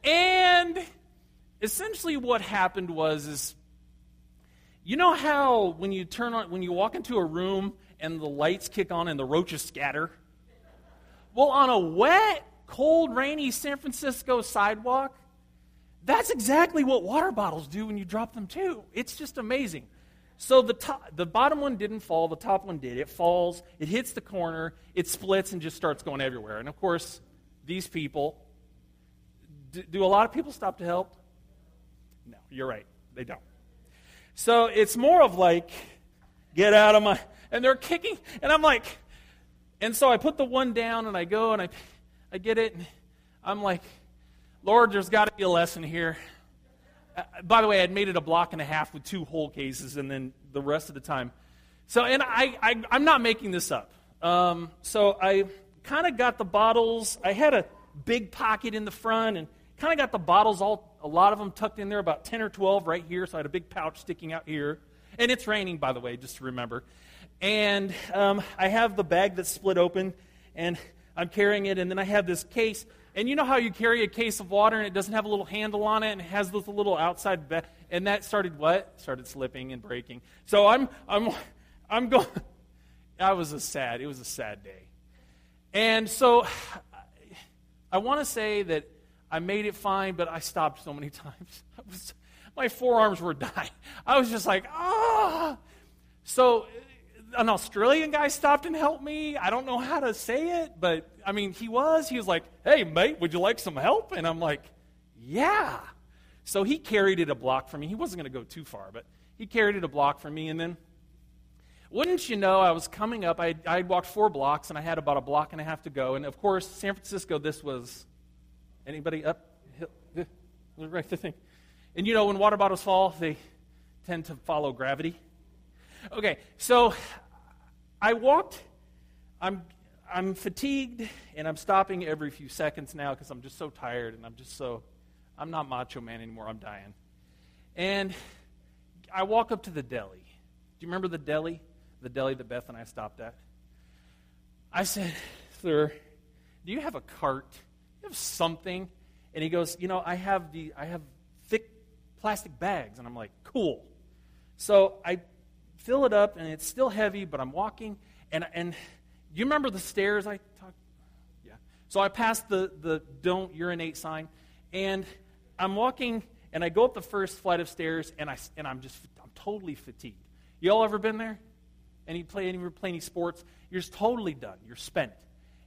And 0.04 0.80
essentially 1.62 2.18
what 2.18 2.42
happened 2.42 2.90
was 2.90 3.28
is 3.28 3.56
you 4.84 4.96
know 4.96 5.14
how 5.14 5.76
when 5.78 5.92
you 5.92 6.06
turn 6.06 6.34
on 6.34 6.50
when 6.50 6.64
you 6.64 6.72
walk 6.72 6.96
into 6.96 7.18
a 7.18 7.26
room 7.26 7.74
and 8.00 8.20
the 8.20 8.26
lights 8.28 8.70
kick 8.70 8.92
on 8.92 9.08
and 9.08 9.20
the 9.20 9.26
roaches 9.26 9.62
scatter? 9.62 10.10
Well, 11.36 11.50
on 11.50 11.70
a 11.70 11.78
wet, 11.78 12.44
cold, 12.66 13.16
rainy 13.16 13.52
San 13.52 13.78
Francisco 13.78 14.42
sidewalk, 14.42 15.16
that's 16.06 16.30
exactly 16.30 16.84
what 16.84 17.04
water 17.04 17.32
bottles 17.32 17.68
do 17.68 17.86
when 17.86 17.98
you 17.98 18.06
drop 18.06 18.34
them 18.34 18.48
too. 18.48 18.84
It's 18.94 19.16
just 19.16 19.38
amazing. 19.38 19.86
So 20.42 20.62
the 20.62 20.74
top, 20.74 21.14
the 21.14 21.26
bottom 21.26 21.60
one 21.60 21.76
didn't 21.76 22.00
fall, 22.00 22.30
the 22.30 22.38
top 22.38 22.66
one 22.66 22.78
did. 22.78 22.98
It 22.98 23.10
falls, 23.10 23.62
it 23.78 23.90
hits 23.90 24.14
the 24.14 24.22
corner, 24.22 24.74
it 24.96 25.06
splits 25.06 25.52
and 25.52 25.62
just 25.62 25.76
starts 25.76 26.02
going 26.02 26.22
everywhere. 26.22 26.60
And 26.60 26.70
of 26.70 26.80
course, 26.80 27.20
these 27.66 27.90
people 27.90 28.38
do, 29.74 29.84
do 29.84 30.04
a 30.04 30.08
lot 30.08 30.26
of 30.26 30.32
people 30.32 30.54
stop 30.54 30.78
to 30.78 30.86
help? 30.86 31.14
No, 32.26 32.38
you're 32.50 32.68
right. 32.68 32.86
They 33.16 33.26
don't. 33.26 33.42
So 34.34 34.68
it's 34.68 34.96
more 34.96 35.22
of 35.22 35.36
like, 35.36 35.70
get 36.56 36.74
out 36.74 36.96
of 36.96 37.04
my, 37.04 37.20
and 37.52 37.64
they're 37.64 37.76
kicking, 37.76 38.18
and 38.42 38.50
I'm 38.50 38.62
like, 38.62 38.86
and 39.82 39.94
so 39.94 40.10
I 40.10 40.16
put 40.16 40.38
the 40.38 40.46
one 40.46 40.72
down 40.72 41.06
and 41.06 41.18
I 41.18 41.26
go 41.26 41.52
and 41.52 41.62
I, 41.62 41.70
I 42.32 42.38
get 42.38 42.58
it, 42.58 42.76
and 42.76 42.86
I'm 43.44 43.62
like, 43.62 43.82
Lord, 44.64 44.94
there's 44.94 45.10
got 45.10 45.26
to 45.26 45.34
be 45.36 45.44
a 45.44 45.50
lesson 45.50 45.84
here. 45.84 46.18
Uh, 47.20 47.42
by 47.44 47.62
the 47.62 47.68
way, 47.68 47.82
I'd 47.82 47.92
made 47.92 48.08
it 48.08 48.16
a 48.16 48.22
block 48.22 48.54
and 48.54 48.62
a 48.62 48.66
half 48.66 48.94
with 48.94 49.04
two 49.04 49.26
whole 49.26 49.50
cases, 49.50 49.98
and 49.98 50.10
then 50.10 50.32
the 50.54 50.62
rest 50.62 50.88
of 50.90 50.96
the 50.96 51.02
time. 51.02 51.32
So, 51.88 52.06
and 52.06 52.24
I, 52.24 52.58
I 52.62 52.82
I'm 52.92 53.04
not 53.04 53.22
making 53.22 53.52
this 53.52 53.72
up. 53.72 53.92
Um, 54.22 54.72
so 54.82 55.18
I 55.22 55.46
kind 55.84 56.08
of 56.08 56.18
got 56.18 56.38
the 56.38 56.46
bottles. 56.46 57.18
I 57.24 57.34
had 57.34 57.54
a 57.54 57.66
big 58.06 58.32
pocket 58.32 58.74
in 58.74 58.86
the 58.86 58.92
front, 58.92 59.38
and 59.38 59.48
kind 59.80 59.92
of 59.92 59.98
got 59.98 60.12
the 60.12 60.20
bottles 60.20 60.62
all, 60.62 60.98
a 61.04 61.08
lot 61.08 61.34
of 61.34 61.40
them 61.40 61.52
tucked 61.52 61.80
in 61.80 61.90
there, 61.90 62.00
about 62.00 62.24
10 62.26 62.42
or 62.42 62.50
12 62.50 62.88
right 62.88 63.04
here. 63.08 63.26
So 63.26 63.38
I 63.38 63.40
had 63.40 63.46
a 63.46 63.50
big 63.50 63.70
pouch 63.70 64.00
sticking 64.00 64.34
out 64.34 64.44
here. 64.46 64.80
And 65.18 65.32
it's 65.32 65.48
raining, 65.48 65.78
by 65.78 65.92
the 65.92 66.00
way, 66.00 66.16
just 66.16 66.38
to 66.38 66.46
remember. 66.46 66.84
And 67.42 67.94
um, 68.14 68.42
I 68.58 68.68
have 68.70 68.96
the 68.96 69.04
bag 69.04 69.36
that's 69.36 69.50
split 69.50 69.78
open, 69.78 70.14
and 70.56 70.78
I'm 71.18 71.30
carrying 71.30 71.66
it. 71.66 71.78
And 71.78 71.90
then 71.90 72.00
I 72.00 72.04
have 72.04 72.26
this 72.26 72.44
case. 72.44 72.86
And 73.16 73.28
you 73.28 73.36
know 73.36 73.46
how 73.46 73.58
you 73.58 73.72
carry 73.72 74.04
a 74.04 74.08
case 74.08 74.40
of 74.40 74.52
water 74.52 74.78
and 74.78 74.86
it 74.86 74.94
doesn't 74.94 75.14
have 75.14 75.26
a 75.26 75.28
little 75.28 75.46
handle 75.46 75.84
on 75.84 76.04
it 76.04 76.12
and 76.12 76.22
it 76.22 76.28
has 76.28 76.52
this 76.52 76.68
little 76.68 76.98
outside 76.98 77.50
bag? 77.50 77.66
And 77.90 78.08
that 78.08 78.24
started 78.24 78.58
what? 78.58 78.94
Started 78.98 79.28
slipping 79.28 79.74
and 79.74 79.82
breaking. 79.82 80.22
So 80.46 80.68
I'm, 80.68 80.90
I'm, 81.08 81.30
I'm 81.90 82.10
going. 82.10 82.28
That 83.18 83.36
was 83.36 83.52
a 83.52 83.60
sad, 83.60 84.00
it 84.00 84.08
was 84.08 84.22
a 84.22 84.26
sad 84.26 84.64
day. 84.64 84.88
And 85.74 86.10
so 86.10 86.48
I 87.92 87.98
want 87.98 88.22
to 88.22 88.26
say 88.26 88.64
that 88.64 88.88
I 89.30 89.40
made 89.40 89.66
it 89.66 89.76
fine, 89.76 90.16
but 90.16 90.30
I 90.30 90.40
stopped 90.40 90.84
so 90.84 90.94
many 90.94 91.10
times. 91.10 91.64
Was, 91.86 92.14
my 92.56 92.70
forearms 92.70 93.22
were 93.22 93.34
dying. 93.34 93.70
I 94.06 94.20
was 94.20 94.30
just 94.30 94.48
like, 94.48 94.66
ah. 94.70 95.58
So 96.24 96.68
an 97.38 97.50
Australian 97.50 98.12
guy 98.12 98.28
stopped 98.28 98.66
and 98.66 98.76
helped 98.76 99.04
me. 99.04 99.38
I 99.38 99.50
don't 99.50 99.66
know 99.66 99.80
how 99.80 100.00
to 100.00 100.14
say 100.14 100.64
it, 100.64 100.74
but 100.80 101.10
I 101.26 101.32
mean, 101.32 101.54
he 101.54 101.68
was. 101.68 102.10
He 102.10 102.18
was 102.18 102.28
like, 102.28 102.44
hey, 102.64 102.84
mate, 102.84 103.20
would 103.20 103.34
you 103.34 103.40
like 103.40 103.60
some 103.60 103.76
help? 103.76 104.12
And 104.12 104.28
I'm 104.28 104.40
like, 104.40 104.64
yeah. 105.20 105.80
So 106.44 106.64
he 106.64 106.78
carried 106.78 107.20
it 107.20 107.30
a 107.30 107.36
block 107.36 107.70
for 107.70 107.78
me. 107.78 107.88
He 107.88 107.96
wasn't 107.96 108.22
going 108.22 108.32
to 108.32 108.38
go 108.38 108.44
too 108.44 108.66
far, 108.66 108.90
but 108.92 109.06
he 109.38 109.46
carried 109.46 109.76
it 109.76 109.84
a 109.84 109.88
block 109.88 110.20
for 110.20 110.30
me. 110.30 110.50
And 110.50 110.60
then, 110.60 110.78
wouldn't 111.92 112.30
you 112.30 112.36
know, 112.36 112.60
I 112.60 112.72
was 112.72 112.88
coming 112.88 113.26
up. 113.26 113.40
I 113.40 113.56
I 113.66 113.82
walked 113.82 114.08
four 114.08 114.30
blocks, 114.30 114.70
and 114.70 114.78
I 114.78 114.82
had 114.82 114.98
about 114.98 115.18
a 115.18 115.22
block 115.22 115.54
and 115.54 115.62
a 115.62 115.64
half 115.64 115.84
to 115.84 115.90
go. 115.90 116.16
And 116.16 116.26
of 116.26 116.40
course, 116.40 116.68
San 116.68 116.94
Francisco, 116.94 117.40
this 117.40 117.64
was 117.64 118.06
Anybody 118.90 119.24
up? 119.24 119.46
Right 120.78 121.08
the 121.08 121.18
thing. 121.18 121.36
And 121.96 122.08
you 122.08 122.14
know, 122.16 122.26
when 122.26 122.40
water 122.40 122.58
bottles 122.58 122.82
fall, 122.82 123.14
they 123.20 123.38
tend 124.08 124.26
to 124.26 124.36
follow 124.46 124.72
gravity. 124.72 125.20
Okay, 126.12 126.38
so 126.58 126.94
I 128.02 128.14
walked. 128.14 128.62
I'm 129.42 129.64
I'm 130.12 130.34
fatigued 130.34 131.08
and 131.36 131.48
I'm 131.48 131.58
stopping 131.58 132.06
every 132.06 132.32
few 132.32 132.50
seconds 132.50 132.96
now 132.96 133.14
because 133.14 133.30
I'm 133.30 133.42
just 133.42 133.58
so 133.58 133.70
tired 133.70 134.16
and 134.16 134.26
I'm 134.26 134.36
just 134.36 134.58
so 134.58 134.84
I'm 135.38 135.52
not 135.52 135.70
macho 135.70 136.02
man 136.02 136.22
anymore. 136.22 136.48
I'm 136.48 136.58
dying. 136.58 136.94
And 137.76 138.14
I 139.14 139.24
walk 139.24 139.52
up 139.52 139.64
to 139.64 139.70
the 139.70 139.84
deli. 139.84 140.18
Do 140.18 140.86
you 140.86 140.88
remember 140.88 141.08
the 141.08 141.18
deli? 141.18 141.62
The 142.02 142.10
deli 142.10 142.34
that 142.34 142.48
Beth 142.48 142.70
and 142.70 142.78
I 142.78 142.86
stopped 142.86 143.20
at. 143.20 143.36
I 144.72 144.84
said, 144.84 145.14
"Sir, 145.62 145.92
do 146.66 146.72
you 146.72 146.80
have 146.82 146.96
a 146.96 147.02
cart?" 147.02 147.48
you 148.02 148.08
have 148.08 148.18
something? 148.18 148.90
And 149.34 149.44
he 149.44 149.50
goes, 149.50 149.78
you 149.80 149.88
know, 149.88 150.02
I 150.04 150.16
have 150.16 150.52
the 150.52 150.74
I 150.78 150.86
have 150.86 151.02
thick 151.48 151.70
plastic 152.22 152.58
bags. 152.60 152.98
And 153.00 153.08
I'm 153.08 153.16
like, 153.16 153.32
cool. 153.44 153.86
So 154.58 154.96
I 155.06 155.20
fill 155.80 156.06
it 156.06 156.14
up 156.14 156.38
and 156.38 156.48
it's 156.48 156.66
still 156.66 156.90
heavy, 156.90 157.26
but 157.26 157.40
I'm 157.40 157.52
walking 157.52 157.98
and 158.32 158.46
and 158.54 158.76
you 159.34 159.46
remember 159.46 159.70
the 159.70 159.80
stairs 159.80 160.28
I 160.28 160.38
talked 160.60 160.78
Yeah. 161.46 161.54
So 161.90 162.00
I 162.00 162.10
pass 162.10 162.42
the 162.42 162.72
the 162.82 163.02
don't 163.22 163.54
urinate 163.54 163.98
sign 163.98 164.28
and 164.72 165.06
I'm 165.58 165.76
walking 165.76 166.24
and 166.54 166.64
I 166.64 166.70
go 166.70 166.86
up 166.86 166.94
the 166.94 167.02
first 167.02 167.40
flight 167.40 167.60
of 167.60 167.70
stairs 167.70 168.14
and 168.18 168.30
I 168.30 168.38
and 168.58 168.68
I'm 168.68 168.82
just 168.82 168.98
I'm 169.22 169.32
totally 169.36 169.76
fatigued. 169.76 170.24
You 170.60 170.72
all 170.72 170.84
ever 170.84 170.98
been 170.98 171.18
there? 171.18 171.40
Any 172.08 172.24
play 172.24 172.48
any 172.50 172.58
play 172.70 172.90
any 172.90 173.00
sports? 173.00 173.44
You're 173.70 173.82
just 173.82 173.94
totally 173.94 174.34
done. 174.34 174.58
You're 174.66 174.76
spent. 174.76 175.12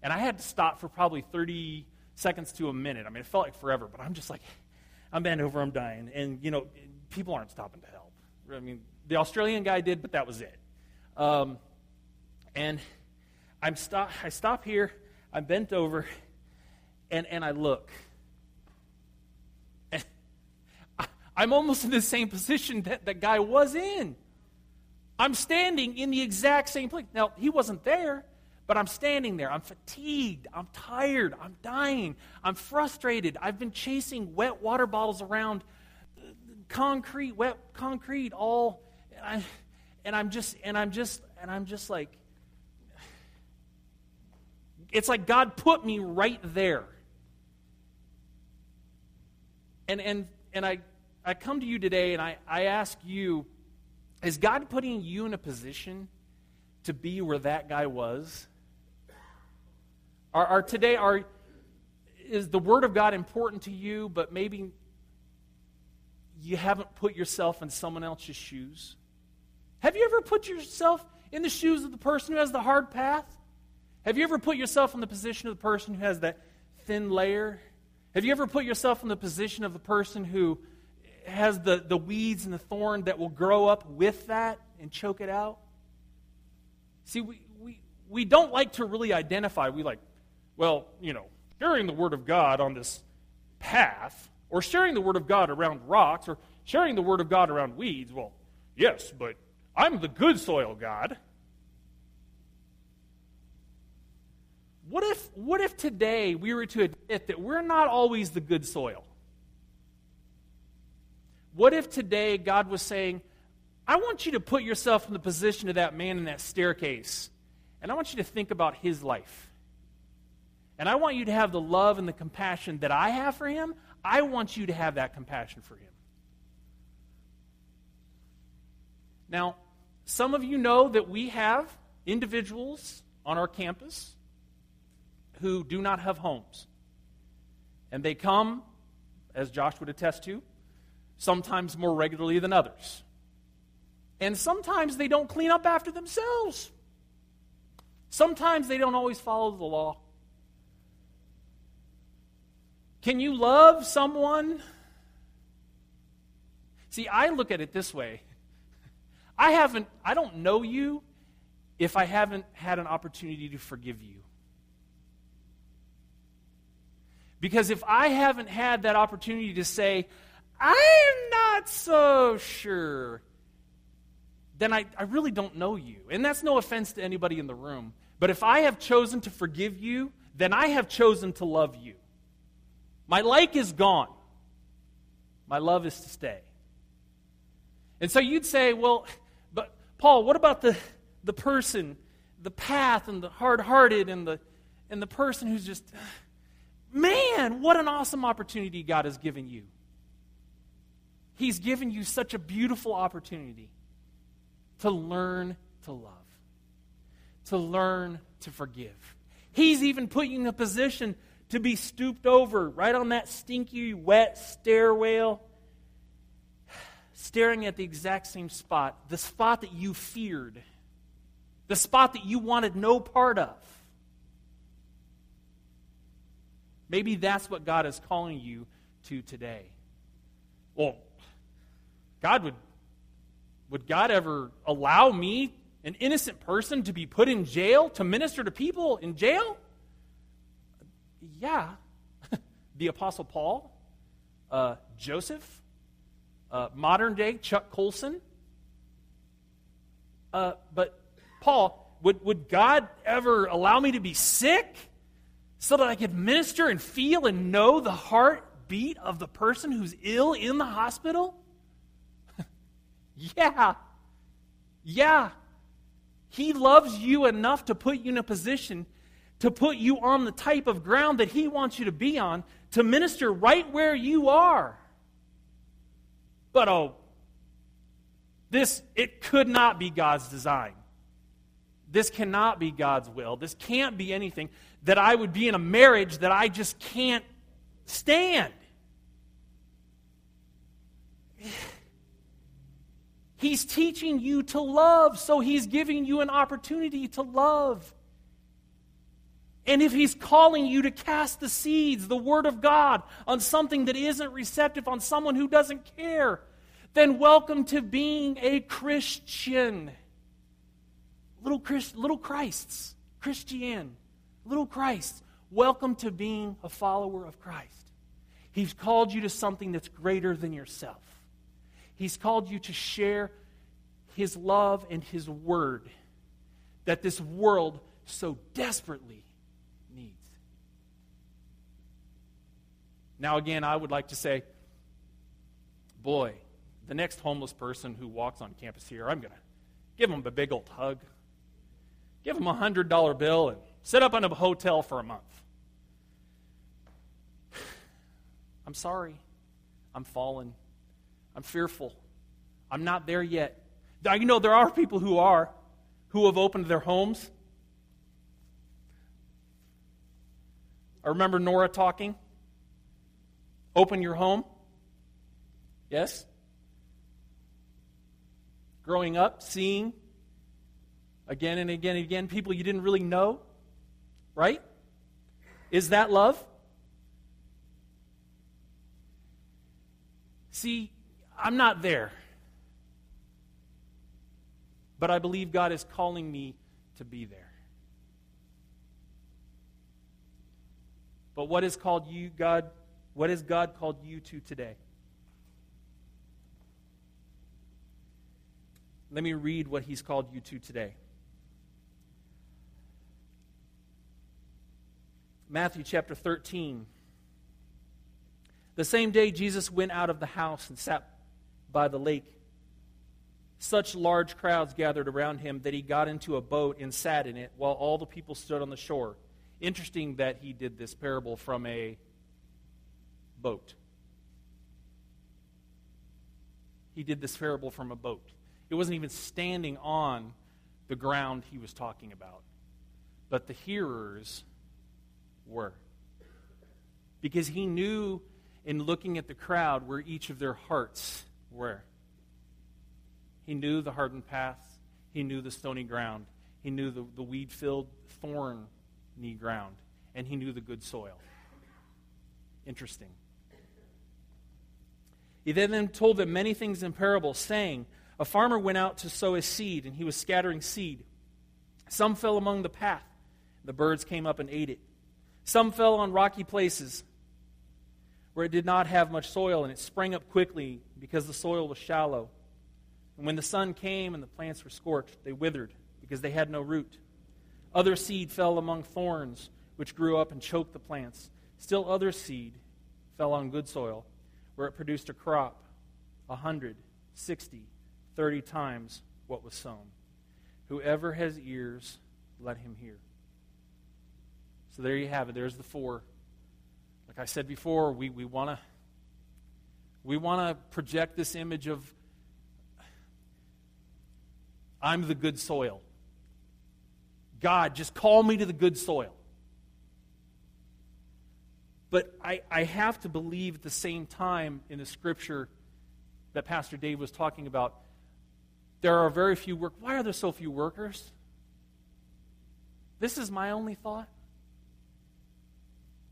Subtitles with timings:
[0.02, 3.06] And I had to stop for probably 30 seconds to a minute.
[3.06, 4.42] I mean, it felt like forever, but I'm just like,
[5.12, 6.10] I'm bent over, I'm dying.
[6.14, 6.66] And, you know,
[7.10, 8.12] people aren't stopping to help.
[8.52, 8.80] I mean,
[9.12, 10.56] the Australian guy did, but that was it.
[11.18, 11.58] Um,
[12.54, 12.80] and
[13.62, 14.90] I'm stop, I stop here,
[15.34, 16.06] I'm bent over,
[17.10, 17.90] and, and I look.
[19.92, 20.02] And
[20.98, 24.16] I, I'm almost in the same position that that guy was in.
[25.18, 27.04] I'm standing in the exact same place.
[27.12, 28.24] Now, he wasn't there,
[28.66, 29.52] but I'm standing there.
[29.52, 30.46] I'm fatigued.
[30.54, 31.34] I'm tired.
[31.38, 32.16] I'm dying.
[32.42, 33.36] I'm frustrated.
[33.42, 35.64] I've been chasing wet water bottles around
[36.70, 38.81] concrete, wet concrete, all.
[39.22, 39.44] And, I,
[40.04, 42.08] and I'm just, and I'm just, and I'm just like,
[44.90, 46.84] it's like God put me right there.
[49.88, 50.78] And, and, and I,
[51.24, 53.46] I come to you today and I, I ask you,
[54.22, 56.08] is God putting you in a position
[56.84, 58.46] to be where that guy was?
[60.34, 61.24] Are, are today are
[62.28, 64.70] is the word of God important to you, but maybe
[66.42, 68.96] you haven't put yourself in someone else's shoes?
[69.82, 72.92] Have you ever put yourself in the shoes of the person who has the hard
[72.92, 73.26] path?
[74.04, 76.38] Have you ever put yourself in the position of the person who has that
[76.86, 77.60] thin layer?
[78.14, 80.60] Have you ever put yourself in the position of the person who
[81.26, 85.20] has the, the weeds and the thorn that will grow up with that and choke
[85.20, 85.58] it out?
[87.06, 89.70] See, we, we, we don't like to really identify.
[89.70, 89.98] We like,
[90.56, 91.26] well, you know,
[91.58, 93.02] sharing the Word of God on this
[93.58, 97.50] path, or sharing the Word of God around rocks, or sharing the Word of God
[97.50, 98.30] around weeds, well,
[98.76, 99.34] yes, but
[99.76, 101.16] I'm the good soil God.
[104.88, 108.66] What if, what if today we were to admit that we're not always the good
[108.66, 109.04] soil?
[111.54, 113.22] What if today God was saying,
[113.86, 117.30] I want you to put yourself in the position of that man in that staircase,
[117.80, 119.50] and I want you to think about his life.
[120.78, 123.46] And I want you to have the love and the compassion that I have for
[123.46, 123.74] him.
[124.04, 125.91] I want you to have that compassion for him.
[129.32, 129.56] Now,
[130.04, 131.66] some of you know that we have
[132.04, 134.14] individuals on our campus
[135.40, 136.66] who do not have homes.
[137.90, 138.62] And they come,
[139.34, 140.42] as Josh would attest to,
[141.16, 143.02] sometimes more regularly than others.
[144.20, 146.70] And sometimes they don't clean up after themselves.
[148.10, 149.96] Sometimes they don't always follow the law.
[153.00, 154.62] Can you love someone?
[156.90, 158.20] See, I look at it this way.
[159.42, 161.02] I haven't I don't know you
[161.76, 164.22] if I haven't had an opportunity to forgive you.
[167.40, 170.06] Because if I haven't had that opportunity to say,
[170.60, 173.20] I'm not so sure,
[174.58, 175.96] then I, I really don't know you.
[176.08, 177.94] And that's no offense to anybody in the room.
[178.20, 181.94] But if I have chosen to forgive you, then I have chosen to love you.
[183.08, 184.12] My like is gone,
[185.48, 186.42] my love is to stay.
[188.00, 189.06] And so you'd say, well,
[190.02, 190.76] Paul, what about the,
[191.22, 191.96] the person,
[192.42, 194.40] the path, and the hard hearted, and the,
[194.90, 195.84] and the person who's just,
[196.92, 199.62] man, what an awesome opportunity God has given you.
[201.36, 203.70] He's given you such a beautiful opportunity
[204.80, 206.10] to learn to love,
[207.44, 209.14] to learn to forgive.
[209.52, 211.14] He's even put you in a position
[211.50, 215.42] to be stooped over right on that stinky, wet stairwell,
[217.22, 220.60] staring at the exact same spot, the spot that you feared,
[221.68, 223.54] the spot that you wanted no part of.
[226.88, 228.66] Maybe that's what God is calling you
[229.04, 229.62] to today.
[230.74, 230.96] Well,
[232.20, 232.54] God would
[233.70, 238.44] would God ever allow me, an innocent person, to be put in jail to minister
[238.44, 239.56] to people in jail?
[241.40, 241.70] Yeah.
[242.76, 243.72] the Apostle Paul,
[244.50, 245.61] uh, Joseph,
[246.52, 248.20] uh, modern day Chuck Colson.
[250.32, 250.98] Uh, but,
[251.40, 254.76] Paul, would, would God ever allow me to be sick
[255.58, 259.94] so that I could minister and feel and know the heartbeat of the person who's
[260.02, 261.34] ill in the hospital?
[263.36, 263.74] Yeah.
[264.84, 265.30] Yeah.
[266.28, 268.86] He loves you enough to put you in a position
[269.42, 272.44] to put you on the type of ground that He wants you to be on
[272.70, 274.78] to minister right where you are.
[276.52, 276.94] But oh,
[278.50, 280.72] this, it could not be God's design.
[281.90, 283.36] This cannot be God's will.
[283.36, 284.48] This can't be anything
[284.84, 287.24] that I would be in a marriage that I just can't
[287.86, 288.52] stand.
[293.36, 297.92] He's teaching you to love, so He's giving you an opportunity to love.
[299.66, 303.84] And if He's calling you to cast the seeds, the Word of God, on something
[303.84, 306.40] that isn't receptive, on someone who doesn't care,
[306.94, 309.90] then welcome to being a Christian.
[311.42, 313.96] Little, Christ, little Christs, Christian,
[314.44, 315.22] little Christs.
[315.50, 317.68] Welcome to being a follower of Christ.
[318.52, 321.02] He's called you to something that's greater than yourself.
[321.96, 323.30] He's called you to share
[324.14, 325.88] His love and His word
[326.84, 329.22] that this world so desperately
[333.22, 334.42] Now, again, I would like to say,
[336.02, 336.32] boy,
[336.88, 339.38] the next homeless person who walks on campus here, I'm going to
[339.96, 340.98] give them a big old hug,
[342.24, 345.22] give them a $100 bill, and set up in a hotel for a month.
[348.66, 349.14] I'm sorry.
[349.94, 350.52] I'm fallen.
[351.36, 351.94] I'm fearful.
[352.72, 353.56] I'm not there yet.
[354.04, 355.48] You know, there are people who are,
[356.08, 357.30] who have opened their homes.
[361.04, 362.16] I remember Nora talking.
[363.74, 364.44] Open your home.
[365.90, 366.24] Yes?
[368.84, 369.92] Growing up, seeing
[371.28, 373.40] again and again and again people you didn't really know.
[374.34, 374.60] Right?
[375.70, 376.42] Is that love?
[380.50, 380.90] See,
[381.38, 382.12] I'm not there.
[384.98, 386.54] But I believe God is calling me
[386.98, 387.50] to be there.
[391.34, 392.70] But what is called you, God?
[393.14, 394.76] What has God called you to today?
[399.10, 400.94] Let me read what He's called you to today.
[405.50, 406.86] Matthew chapter 13.
[408.74, 411.06] The same day Jesus went out of the house and sat
[411.70, 412.24] by the lake
[413.58, 417.36] Such large crowds gathered around him that he got into a boat and sat in
[417.36, 419.14] it while all the people stood on the shore.
[419.60, 421.96] Interesting that he did this parable from a
[423.42, 423.74] boat.
[426.94, 428.26] He did this parable from a boat.
[428.70, 430.32] It wasn't even standing on
[430.88, 432.42] the ground he was talking about.
[433.30, 434.44] But the hearers
[435.46, 435.72] were.
[437.20, 438.20] Because he knew
[438.64, 441.82] in looking at the crowd where each of their hearts were.
[443.46, 444.66] He knew the hardened paths,
[445.12, 446.26] he knew the stony ground,
[446.62, 447.88] he knew the, the weed filled,
[448.20, 449.74] thorny ground,
[450.14, 451.18] and he knew the good soil.
[452.66, 453.08] Interesting.
[455.44, 457.86] He then, told them many things in parables, saying,
[458.20, 461.04] A farmer went out to sow his seed, and he was scattering seed.
[461.88, 463.02] Some fell among the path.
[463.64, 464.78] The birds came up and ate it.
[465.44, 467.04] Some fell on rocky places
[468.34, 471.68] where it did not have much soil, and it sprang up quickly because the soil
[471.68, 472.30] was shallow.
[473.16, 476.50] And when the sun came and the plants were scorched, they withered because they had
[476.50, 476.98] no root.
[477.74, 481.30] Other seed fell among thorns, which grew up and choked the plants.
[481.58, 482.54] Still, other seed
[483.16, 484.06] fell on good soil,
[484.54, 485.58] where it produced a crop
[486.28, 486.76] a hundred,
[487.14, 487.62] sixty,
[488.16, 489.90] thirty times what was sown.
[490.68, 491.98] Whoever has ears,
[492.40, 492.96] let him hear.
[494.70, 495.34] So there you have it.
[495.34, 496.02] There's the four.
[497.08, 498.58] Like I said before, we, we want to
[500.04, 501.92] we want to project this image of
[504.80, 505.80] I'm the good soil.
[507.40, 509.14] God, just call me to the good soil.
[511.92, 515.46] But I, I have to believe at the same time in the scripture
[516.32, 517.74] that Pastor Dave was talking about,
[518.80, 519.74] there are very few work.
[519.78, 521.12] Why are there so few workers?
[522.98, 524.08] This is my only thought.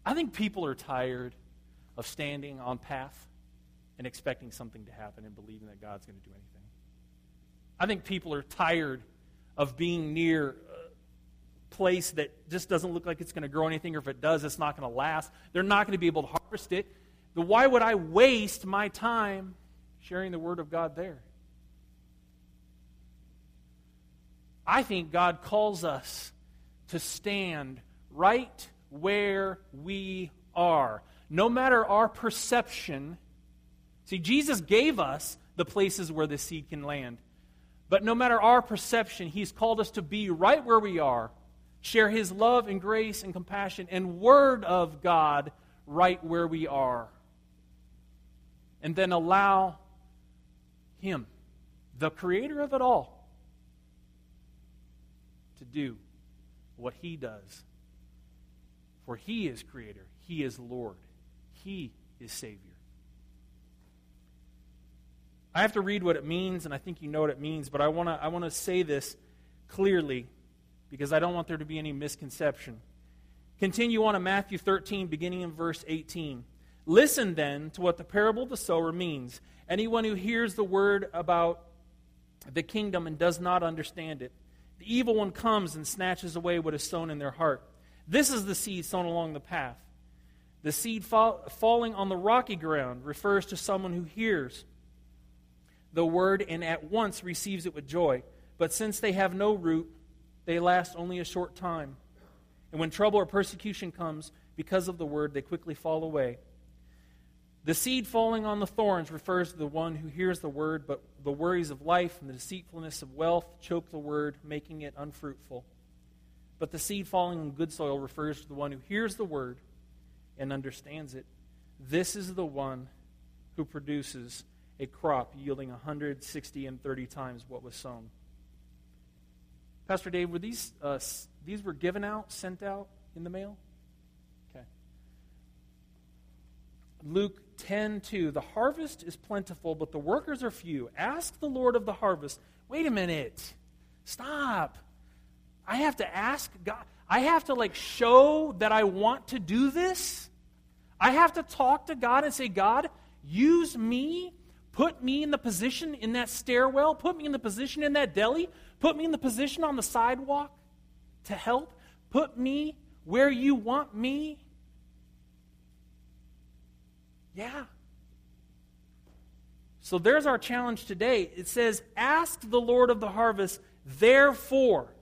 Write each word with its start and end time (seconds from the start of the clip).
I 0.04 0.12
think 0.12 0.34
people 0.34 0.66
are 0.66 0.74
tired 0.74 1.34
of 1.96 2.06
standing 2.06 2.60
on 2.60 2.76
path 2.76 3.26
and 3.96 4.06
expecting 4.06 4.52
something 4.52 4.84
to 4.84 4.92
happen 4.92 5.24
and 5.24 5.34
believing 5.34 5.68
that 5.68 5.80
God's 5.80 6.04
going 6.04 6.18
to 6.18 6.24
do 6.26 6.30
anything. 6.30 6.68
I 7.78 7.86
think 7.86 8.04
people 8.04 8.34
are 8.34 8.42
tired 8.42 9.00
of 9.56 9.78
being 9.78 10.12
near 10.12 10.56
place 11.70 12.10
that 12.12 12.48
just 12.50 12.68
doesn't 12.68 12.92
look 12.92 13.06
like 13.06 13.20
it's 13.20 13.32
going 13.32 13.42
to 13.42 13.48
grow 13.48 13.66
anything, 13.66 13.96
or 13.96 14.00
if 14.00 14.08
it 14.08 14.20
does, 14.20 14.44
it's 14.44 14.58
not 14.58 14.76
going 14.76 14.90
to 14.90 14.96
last. 14.96 15.30
They're 15.52 15.62
not 15.62 15.86
going 15.86 15.92
to 15.92 15.98
be 15.98 16.08
able 16.08 16.22
to 16.22 16.28
harvest 16.28 16.72
it. 16.72 16.86
But 17.34 17.46
why 17.46 17.66
would 17.66 17.82
I 17.82 17.94
waste 17.94 18.66
my 18.66 18.88
time 18.88 19.54
sharing 20.00 20.32
the 20.32 20.38
Word 20.38 20.58
of 20.58 20.70
God 20.70 20.96
there? 20.96 21.22
I 24.66 24.82
think 24.82 25.10
God 25.10 25.42
calls 25.42 25.84
us 25.84 26.32
to 26.88 26.98
stand 26.98 27.80
right 28.10 28.68
where 28.90 29.58
we 29.72 30.30
are. 30.54 31.02
No 31.28 31.48
matter 31.48 31.84
our 31.84 32.08
perception. 32.08 33.16
See, 34.06 34.18
Jesus 34.18 34.60
gave 34.60 34.98
us 34.98 35.38
the 35.56 35.64
places 35.64 36.10
where 36.10 36.26
the 36.26 36.38
seed 36.38 36.68
can 36.68 36.82
land. 36.82 37.18
But 37.88 38.04
no 38.04 38.14
matter 38.14 38.40
our 38.40 38.62
perception, 38.62 39.28
He's 39.28 39.52
called 39.52 39.80
us 39.80 39.90
to 39.92 40.02
be 40.02 40.30
right 40.30 40.64
where 40.64 40.78
we 40.78 40.98
are, 41.00 41.30
share 41.80 42.08
His 42.08 42.30
love 42.30 42.68
and 42.68 42.80
grace 42.80 43.22
and 43.22 43.32
compassion 43.32 43.88
and 43.90 44.20
Word 44.20 44.64
of 44.64 45.02
God 45.02 45.52
right 45.86 46.22
where 46.24 46.46
we 46.46 46.66
are. 46.66 47.08
And 48.82 48.96
then 48.96 49.12
allow 49.12 49.78
Him, 50.98 51.26
the 51.98 52.10
Creator 52.10 52.60
of 52.60 52.72
it 52.72 52.80
all, 52.80 53.28
to 55.58 55.64
do 55.64 55.96
what 56.76 56.94
He 57.00 57.16
does. 57.16 57.64
For 59.06 59.16
He 59.16 59.48
is 59.48 59.62
Creator, 59.62 60.06
He 60.26 60.42
is 60.42 60.58
Lord, 60.58 60.96
He 61.64 61.92
is 62.18 62.32
Savior. 62.32 62.58
I 65.54 65.62
have 65.62 65.72
to 65.72 65.80
read 65.80 66.04
what 66.04 66.16
it 66.16 66.24
means, 66.24 66.64
and 66.64 66.72
I 66.72 66.78
think 66.78 67.02
you 67.02 67.08
know 67.08 67.20
what 67.20 67.30
it 67.30 67.40
means, 67.40 67.68
but 67.68 67.80
I 67.80 67.88
want 67.88 68.08
to 68.08 68.12
I 68.12 68.28
wanna 68.28 68.50
say 68.50 68.82
this 68.82 69.16
clearly 69.68 70.26
because 70.90 71.12
I 71.12 71.18
don't 71.18 71.34
want 71.34 71.48
there 71.48 71.56
to 71.56 71.64
be 71.64 71.78
any 71.78 71.92
misconception. 71.92 72.80
Continue 73.58 74.04
on 74.04 74.14
to 74.14 74.20
Matthew 74.20 74.58
13, 74.58 75.06
beginning 75.06 75.42
in 75.42 75.52
verse 75.52 75.84
18. 75.86 76.44
Listen 76.86 77.34
then 77.34 77.70
to 77.70 77.80
what 77.80 77.96
the 77.96 78.04
parable 78.04 78.42
of 78.42 78.48
the 78.48 78.56
sower 78.56 78.90
means. 78.90 79.40
Anyone 79.68 80.04
who 80.04 80.14
hears 80.14 80.54
the 80.54 80.64
word 80.64 81.08
about 81.12 81.60
the 82.52 82.62
kingdom 82.62 83.06
and 83.06 83.18
does 83.18 83.38
not 83.38 83.62
understand 83.62 84.22
it, 84.22 84.32
the 84.78 84.92
evil 84.92 85.14
one 85.14 85.30
comes 85.30 85.76
and 85.76 85.86
snatches 85.86 86.36
away 86.36 86.58
what 86.58 86.74
is 86.74 86.82
sown 86.82 87.10
in 87.10 87.18
their 87.18 87.30
heart. 87.30 87.62
This 88.08 88.30
is 88.30 88.46
the 88.46 88.54
seed 88.54 88.86
sown 88.86 89.04
along 89.04 89.34
the 89.34 89.40
path. 89.40 89.76
The 90.62 90.72
seed 90.72 91.04
fall, 91.04 91.44
falling 91.58 91.94
on 91.94 92.08
the 92.08 92.16
rocky 92.16 92.56
ground 92.56 93.04
refers 93.04 93.46
to 93.46 93.56
someone 93.56 93.92
who 93.92 94.02
hears 94.02 94.64
the 95.92 96.04
word 96.04 96.44
and 96.48 96.64
at 96.64 96.84
once 96.84 97.22
receives 97.22 97.66
it 97.66 97.74
with 97.74 97.86
joy. 97.86 98.22
But 98.58 98.72
since 98.72 99.00
they 99.00 99.12
have 99.12 99.34
no 99.34 99.54
root, 99.54 99.90
they 100.50 100.58
last 100.58 100.96
only 100.96 101.20
a 101.20 101.24
short 101.24 101.54
time. 101.54 101.96
And 102.72 102.80
when 102.80 102.90
trouble 102.90 103.20
or 103.20 103.24
persecution 103.24 103.92
comes 103.92 104.32
because 104.56 104.88
of 104.88 104.98
the 104.98 105.06
word, 105.06 105.32
they 105.32 105.42
quickly 105.42 105.74
fall 105.74 106.02
away. 106.02 106.38
The 107.64 107.72
seed 107.72 108.08
falling 108.08 108.46
on 108.46 108.58
the 108.58 108.66
thorns 108.66 109.12
refers 109.12 109.52
to 109.52 109.58
the 109.58 109.68
one 109.68 109.94
who 109.94 110.08
hears 110.08 110.40
the 110.40 110.48
word, 110.48 110.88
but 110.88 111.04
the 111.22 111.30
worries 111.30 111.70
of 111.70 111.82
life 111.82 112.18
and 112.20 112.28
the 112.28 112.34
deceitfulness 112.34 113.00
of 113.02 113.14
wealth 113.14 113.46
choke 113.60 113.92
the 113.92 113.98
word, 113.98 114.38
making 114.42 114.82
it 114.82 114.92
unfruitful. 114.96 115.64
But 116.58 116.72
the 116.72 116.80
seed 116.80 117.06
falling 117.06 117.38
on 117.38 117.50
good 117.50 117.72
soil 117.72 118.00
refers 118.00 118.40
to 118.42 118.48
the 118.48 118.54
one 118.54 118.72
who 118.72 118.80
hears 118.88 119.14
the 119.14 119.24
word 119.24 119.58
and 120.36 120.52
understands 120.52 121.14
it. 121.14 121.26
This 121.78 122.16
is 122.16 122.34
the 122.34 122.44
one 122.44 122.88
who 123.54 123.64
produces 123.64 124.42
a 124.80 124.86
crop 124.86 125.32
yielding 125.38 125.70
160 125.70 126.66
and 126.66 126.82
30 126.82 127.06
times 127.06 127.44
what 127.48 127.62
was 127.62 127.76
sown. 127.76 128.10
Pastor 129.90 130.08
Dave, 130.08 130.30
were 130.30 130.38
these, 130.38 130.72
uh, 130.84 131.00
these 131.44 131.64
were 131.64 131.72
given 131.72 132.04
out, 132.04 132.30
sent 132.30 132.62
out 132.62 132.86
in 133.16 133.24
the 133.24 133.28
mail? 133.28 133.56
Okay. 134.54 134.64
Luke 137.02 137.42
10 137.56 138.00
2. 138.00 138.30
The 138.30 138.40
harvest 138.40 139.02
is 139.02 139.16
plentiful, 139.16 139.74
but 139.74 139.90
the 139.90 139.98
workers 139.98 140.44
are 140.44 140.52
few. 140.52 140.90
Ask 140.96 141.40
the 141.40 141.48
Lord 141.48 141.74
of 141.74 141.86
the 141.86 141.92
harvest. 141.92 142.38
Wait 142.68 142.86
a 142.86 142.90
minute. 142.92 143.52
Stop. 144.04 144.78
I 145.66 145.78
have 145.78 145.96
to 145.96 146.16
ask 146.16 146.52
God. 146.64 146.84
I 147.08 147.18
have 147.18 147.46
to 147.46 147.54
like 147.54 147.74
show 147.74 148.54
that 148.60 148.70
I 148.70 148.84
want 148.84 149.26
to 149.28 149.40
do 149.40 149.72
this. 149.72 150.30
I 151.00 151.10
have 151.10 151.32
to 151.32 151.42
talk 151.42 151.86
to 151.88 151.96
God 151.96 152.22
and 152.22 152.32
say, 152.32 152.46
God, 152.46 152.90
use 153.24 153.76
me 153.76 154.34
Put 154.72 155.02
me 155.02 155.22
in 155.22 155.30
the 155.30 155.38
position 155.38 155.94
in 155.94 156.12
that 156.12 156.28
stairwell. 156.28 156.94
Put 156.94 157.16
me 157.16 157.26
in 157.26 157.32
the 157.32 157.38
position 157.38 157.82
in 157.82 157.94
that 157.94 158.14
deli. 158.14 158.48
Put 158.80 158.96
me 158.96 159.04
in 159.04 159.10
the 159.10 159.18
position 159.18 159.62
on 159.62 159.76
the 159.76 159.82
sidewalk 159.82 160.50
to 161.24 161.34
help. 161.34 161.72
Put 162.10 162.38
me 162.38 162.76
where 163.04 163.30
you 163.30 163.54
want 163.54 163.94
me. 163.94 164.38
Yeah. 167.34 167.64
So 169.80 169.98
there's 169.98 170.26
our 170.26 170.38
challenge 170.38 170.86
today. 170.86 171.30
It 171.36 171.48
says, 171.48 171.82
Ask 171.96 172.48
the 172.48 172.60
Lord 172.60 172.90
of 172.90 173.00
the 173.00 173.08
harvest, 173.08 173.60
therefore, 173.84 174.92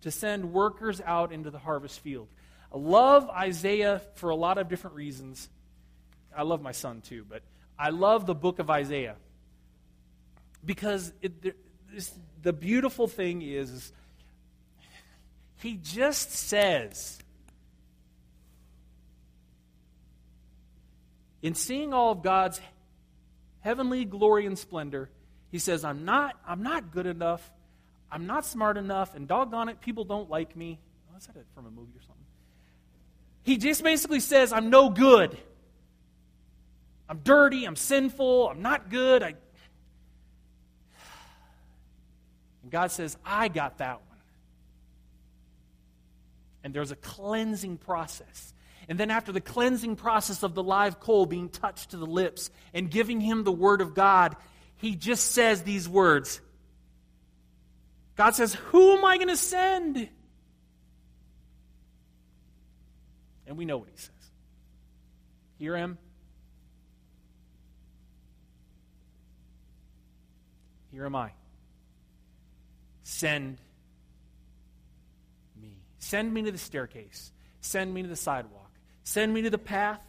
to 0.00 0.10
send 0.10 0.52
workers 0.52 1.00
out 1.04 1.32
into 1.32 1.50
the 1.50 1.58
harvest 1.58 2.00
field. 2.00 2.28
I 2.72 2.78
love 2.78 3.28
Isaiah 3.30 4.02
for 4.14 4.30
a 4.30 4.36
lot 4.36 4.58
of 4.58 4.68
different 4.68 4.96
reasons. 4.96 5.48
I 6.36 6.42
love 6.42 6.62
my 6.62 6.72
son 6.72 7.00
too, 7.00 7.24
but 7.28 7.42
I 7.78 7.90
love 7.90 8.26
the 8.26 8.34
book 8.34 8.58
of 8.58 8.70
Isaiah. 8.70 9.16
because 10.64 11.12
it, 11.22 11.56
this, 11.92 12.12
the 12.42 12.52
beautiful 12.52 13.06
thing 13.08 13.42
is, 13.42 13.70
is 13.70 13.92
he 15.56 15.78
just 15.82 16.30
says, 16.30 17.18
in 21.42 21.54
seeing 21.54 21.92
all 21.92 22.12
of 22.12 22.22
God's 22.22 22.60
heavenly 23.60 24.04
glory 24.04 24.46
and 24.46 24.58
splendor, 24.58 25.10
he 25.50 25.58
says, 25.58 25.84
I'm 25.84 26.04
not, 26.04 26.36
I'm 26.46 26.62
not 26.62 26.92
good 26.92 27.06
enough. 27.06 27.50
I'm 28.10 28.26
not 28.26 28.44
smart 28.44 28.76
enough. 28.76 29.14
And 29.14 29.26
doggone 29.26 29.68
it, 29.68 29.80
people 29.80 30.04
don't 30.04 30.30
like 30.30 30.56
me. 30.56 30.78
Oh, 31.12 31.16
is 31.16 31.26
that 31.26 31.34
from 31.54 31.66
a 31.66 31.70
movie 31.70 31.92
or 31.96 32.02
something? 32.02 32.24
He 33.42 33.56
just 33.56 33.82
basically 33.82 34.20
says, 34.20 34.52
I'm 34.52 34.70
no 34.70 34.90
good. 34.90 35.36
I'm 37.08 37.18
dirty. 37.18 37.64
I'm 37.64 37.76
sinful. 37.76 38.48
I'm 38.50 38.62
not 38.62 38.90
good. 38.90 39.22
I... 39.22 39.34
And 42.68 42.72
God 42.72 42.90
says, 42.90 43.16
I 43.24 43.48
got 43.48 43.78
that 43.78 43.94
one. 43.94 44.18
And 46.62 46.74
there's 46.74 46.90
a 46.90 46.96
cleansing 46.96 47.78
process. 47.78 48.52
And 48.90 49.00
then, 49.00 49.10
after 49.10 49.32
the 49.32 49.40
cleansing 49.40 49.96
process 49.96 50.42
of 50.42 50.54
the 50.54 50.62
live 50.62 51.00
coal 51.00 51.24
being 51.24 51.48
touched 51.48 51.92
to 51.92 51.96
the 51.96 52.04
lips 52.04 52.50
and 52.74 52.90
giving 52.90 53.22
him 53.22 53.42
the 53.42 53.52
word 53.52 53.80
of 53.80 53.94
God, 53.94 54.36
he 54.76 54.96
just 54.96 55.32
says 55.32 55.62
these 55.62 55.88
words 55.88 56.42
God 58.16 58.34
says, 58.34 58.52
Who 58.52 58.98
am 58.98 59.04
I 59.06 59.16
going 59.16 59.28
to 59.28 59.36
send? 59.36 60.06
And 63.46 63.56
we 63.56 63.64
know 63.64 63.78
what 63.78 63.88
he 63.88 63.96
says. 63.96 64.10
Here 65.58 65.74
I 65.74 65.80
am. 65.80 65.96
Here 70.92 71.06
am 71.06 71.16
I. 71.16 71.30
Send 73.10 73.56
me. 75.58 75.78
Send 75.98 76.34
me 76.34 76.42
to 76.42 76.52
the 76.52 76.58
staircase. 76.58 77.32
Send 77.62 77.94
me 77.94 78.02
to 78.02 78.08
the 78.08 78.14
sidewalk. 78.14 78.70
Send 79.02 79.32
me 79.32 79.40
to 79.40 79.48
the 79.48 79.56
path 79.56 80.02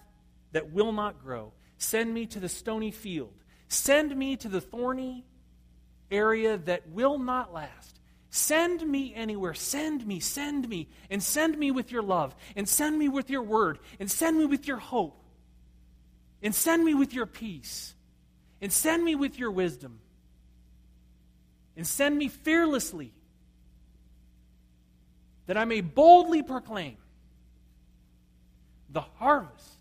that 0.51 0.73
will 0.73 0.91
not 0.91 1.23
grow. 1.23 1.53
Send 1.77 2.13
me 2.13 2.25
to 2.25 2.41
the 2.41 2.49
stony 2.49 2.91
field. 2.91 3.33
Send 3.69 4.13
me 4.13 4.35
to 4.35 4.49
the 4.49 4.59
thorny 4.59 5.23
area 6.11 6.57
that 6.57 6.89
will 6.89 7.17
not 7.17 7.53
last. 7.53 8.01
Send 8.31 8.85
me 8.85 9.13
anywhere. 9.15 9.53
Send 9.53 10.05
me, 10.05 10.19
send 10.19 10.67
me, 10.67 10.89
and 11.09 11.23
send 11.23 11.57
me 11.57 11.71
with 11.71 11.93
your 11.93 12.03
love, 12.03 12.35
and 12.57 12.67
send 12.67 12.99
me 12.99 13.07
with 13.07 13.29
your 13.29 13.43
word, 13.43 13.79
and 14.01 14.11
send 14.11 14.37
me 14.37 14.45
with 14.45 14.67
your 14.67 14.77
hope, 14.77 15.23
and 16.43 16.53
send 16.53 16.83
me 16.83 16.93
with 16.93 17.13
your 17.13 17.25
peace, 17.25 17.95
and 18.59 18.73
send 18.73 19.05
me 19.05 19.15
with 19.15 19.39
your 19.39 19.51
wisdom, 19.51 20.01
and 21.79 21.87
send 21.87 22.17
me 22.17 22.27
fearlessly, 22.27 23.13
that 25.45 25.55
I 25.55 25.63
may 25.63 25.79
boldly 25.79 26.43
proclaim 26.43 26.97
the 28.89 28.99
harvest 28.99 29.77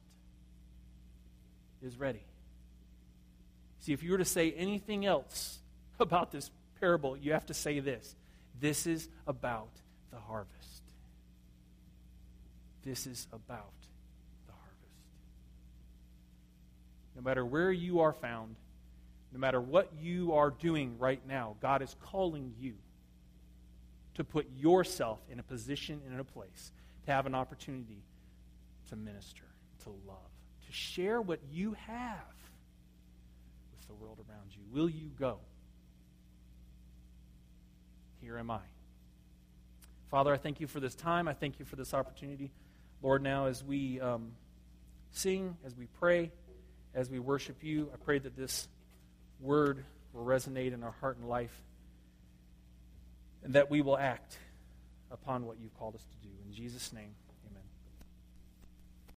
is 1.82 1.98
ready. 1.98 2.22
See, 3.80 3.92
if 3.92 4.04
you 4.04 4.12
were 4.12 4.18
to 4.18 4.24
say 4.24 4.52
anything 4.52 5.06
else 5.06 5.58
about 5.98 6.30
this 6.30 6.52
parable, 6.78 7.16
you 7.16 7.32
have 7.32 7.46
to 7.46 7.54
say 7.54 7.80
this 7.80 8.14
this 8.61 8.87
is 8.87 9.08
about 9.26 9.72
the 10.12 10.20
harvest. 10.20 10.82
This 12.84 13.08
is 13.08 13.26
about 13.32 13.72
the 14.46 14.52
harvest. 14.52 14.94
No 17.16 17.22
matter 17.22 17.44
where 17.44 17.72
you 17.72 17.98
are 17.98 18.12
found, 18.12 18.54
no 19.32 19.38
matter 19.38 19.60
what 19.60 19.92
you 20.00 20.32
are 20.34 20.50
doing 20.50 20.98
right 20.98 21.20
now, 21.26 21.56
God 21.60 21.82
is 21.82 21.94
calling 22.00 22.54
you 22.58 22.74
to 24.14 24.24
put 24.24 24.46
yourself 24.56 25.20
in 25.30 25.38
a 25.38 25.42
position 25.42 26.00
and 26.04 26.14
in 26.14 26.20
a 26.20 26.24
place 26.24 26.72
to 27.06 27.12
have 27.12 27.26
an 27.26 27.34
opportunity 27.34 28.02
to 28.88 28.96
minister, 28.96 29.44
to 29.84 29.90
love, 30.06 30.16
to 30.66 30.72
share 30.72 31.20
what 31.20 31.40
you 31.52 31.76
have 31.86 32.34
with 33.72 33.86
the 33.86 33.94
world 33.94 34.18
around 34.28 34.50
you. 34.52 34.62
Will 34.72 34.88
you 34.88 35.10
go? 35.18 35.38
Here 38.20 38.38
am 38.38 38.50
I. 38.50 38.60
Father, 40.10 40.32
I 40.32 40.38
thank 40.38 40.60
you 40.60 40.66
for 40.66 40.80
this 40.80 40.94
time. 40.94 41.28
I 41.28 41.34
thank 41.34 41.58
you 41.58 41.64
for 41.64 41.76
this 41.76 41.92
opportunity. 41.92 42.50
Lord, 43.02 43.22
now 43.22 43.46
as 43.46 43.62
we 43.62 44.00
um, 44.00 44.32
sing, 45.12 45.56
as 45.64 45.76
we 45.76 45.86
pray, 46.00 46.32
as 46.94 47.10
we 47.10 47.18
worship 47.18 47.62
you, 47.62 47.90
I 47.92 47.96
pray 47.98 48.18
that 48.18 48.34
this 48.34 48.68
word 49.40 49.85
will 50.12 50.24
resonate 50.24 50.72
in 50.72 50.83
our 50.83 50.94
heart 51.01 51.16
and 51.18 51.29
life 51.29 51.62
and 53.42 53.55
that 53.55 53.70
we 53.70 53.81
will 53.83 53.96
act 53.96 54.38
upon 55.11 55.46
what 55.46 55.59
you've 55.59 55.77
called 55.79 55.94
us 55.94 56.05
to 56.05 56.29
do. 56.29 56.35
In 56.46 56.53
Jesus' 56.53 56.92
name. 56.92 57.14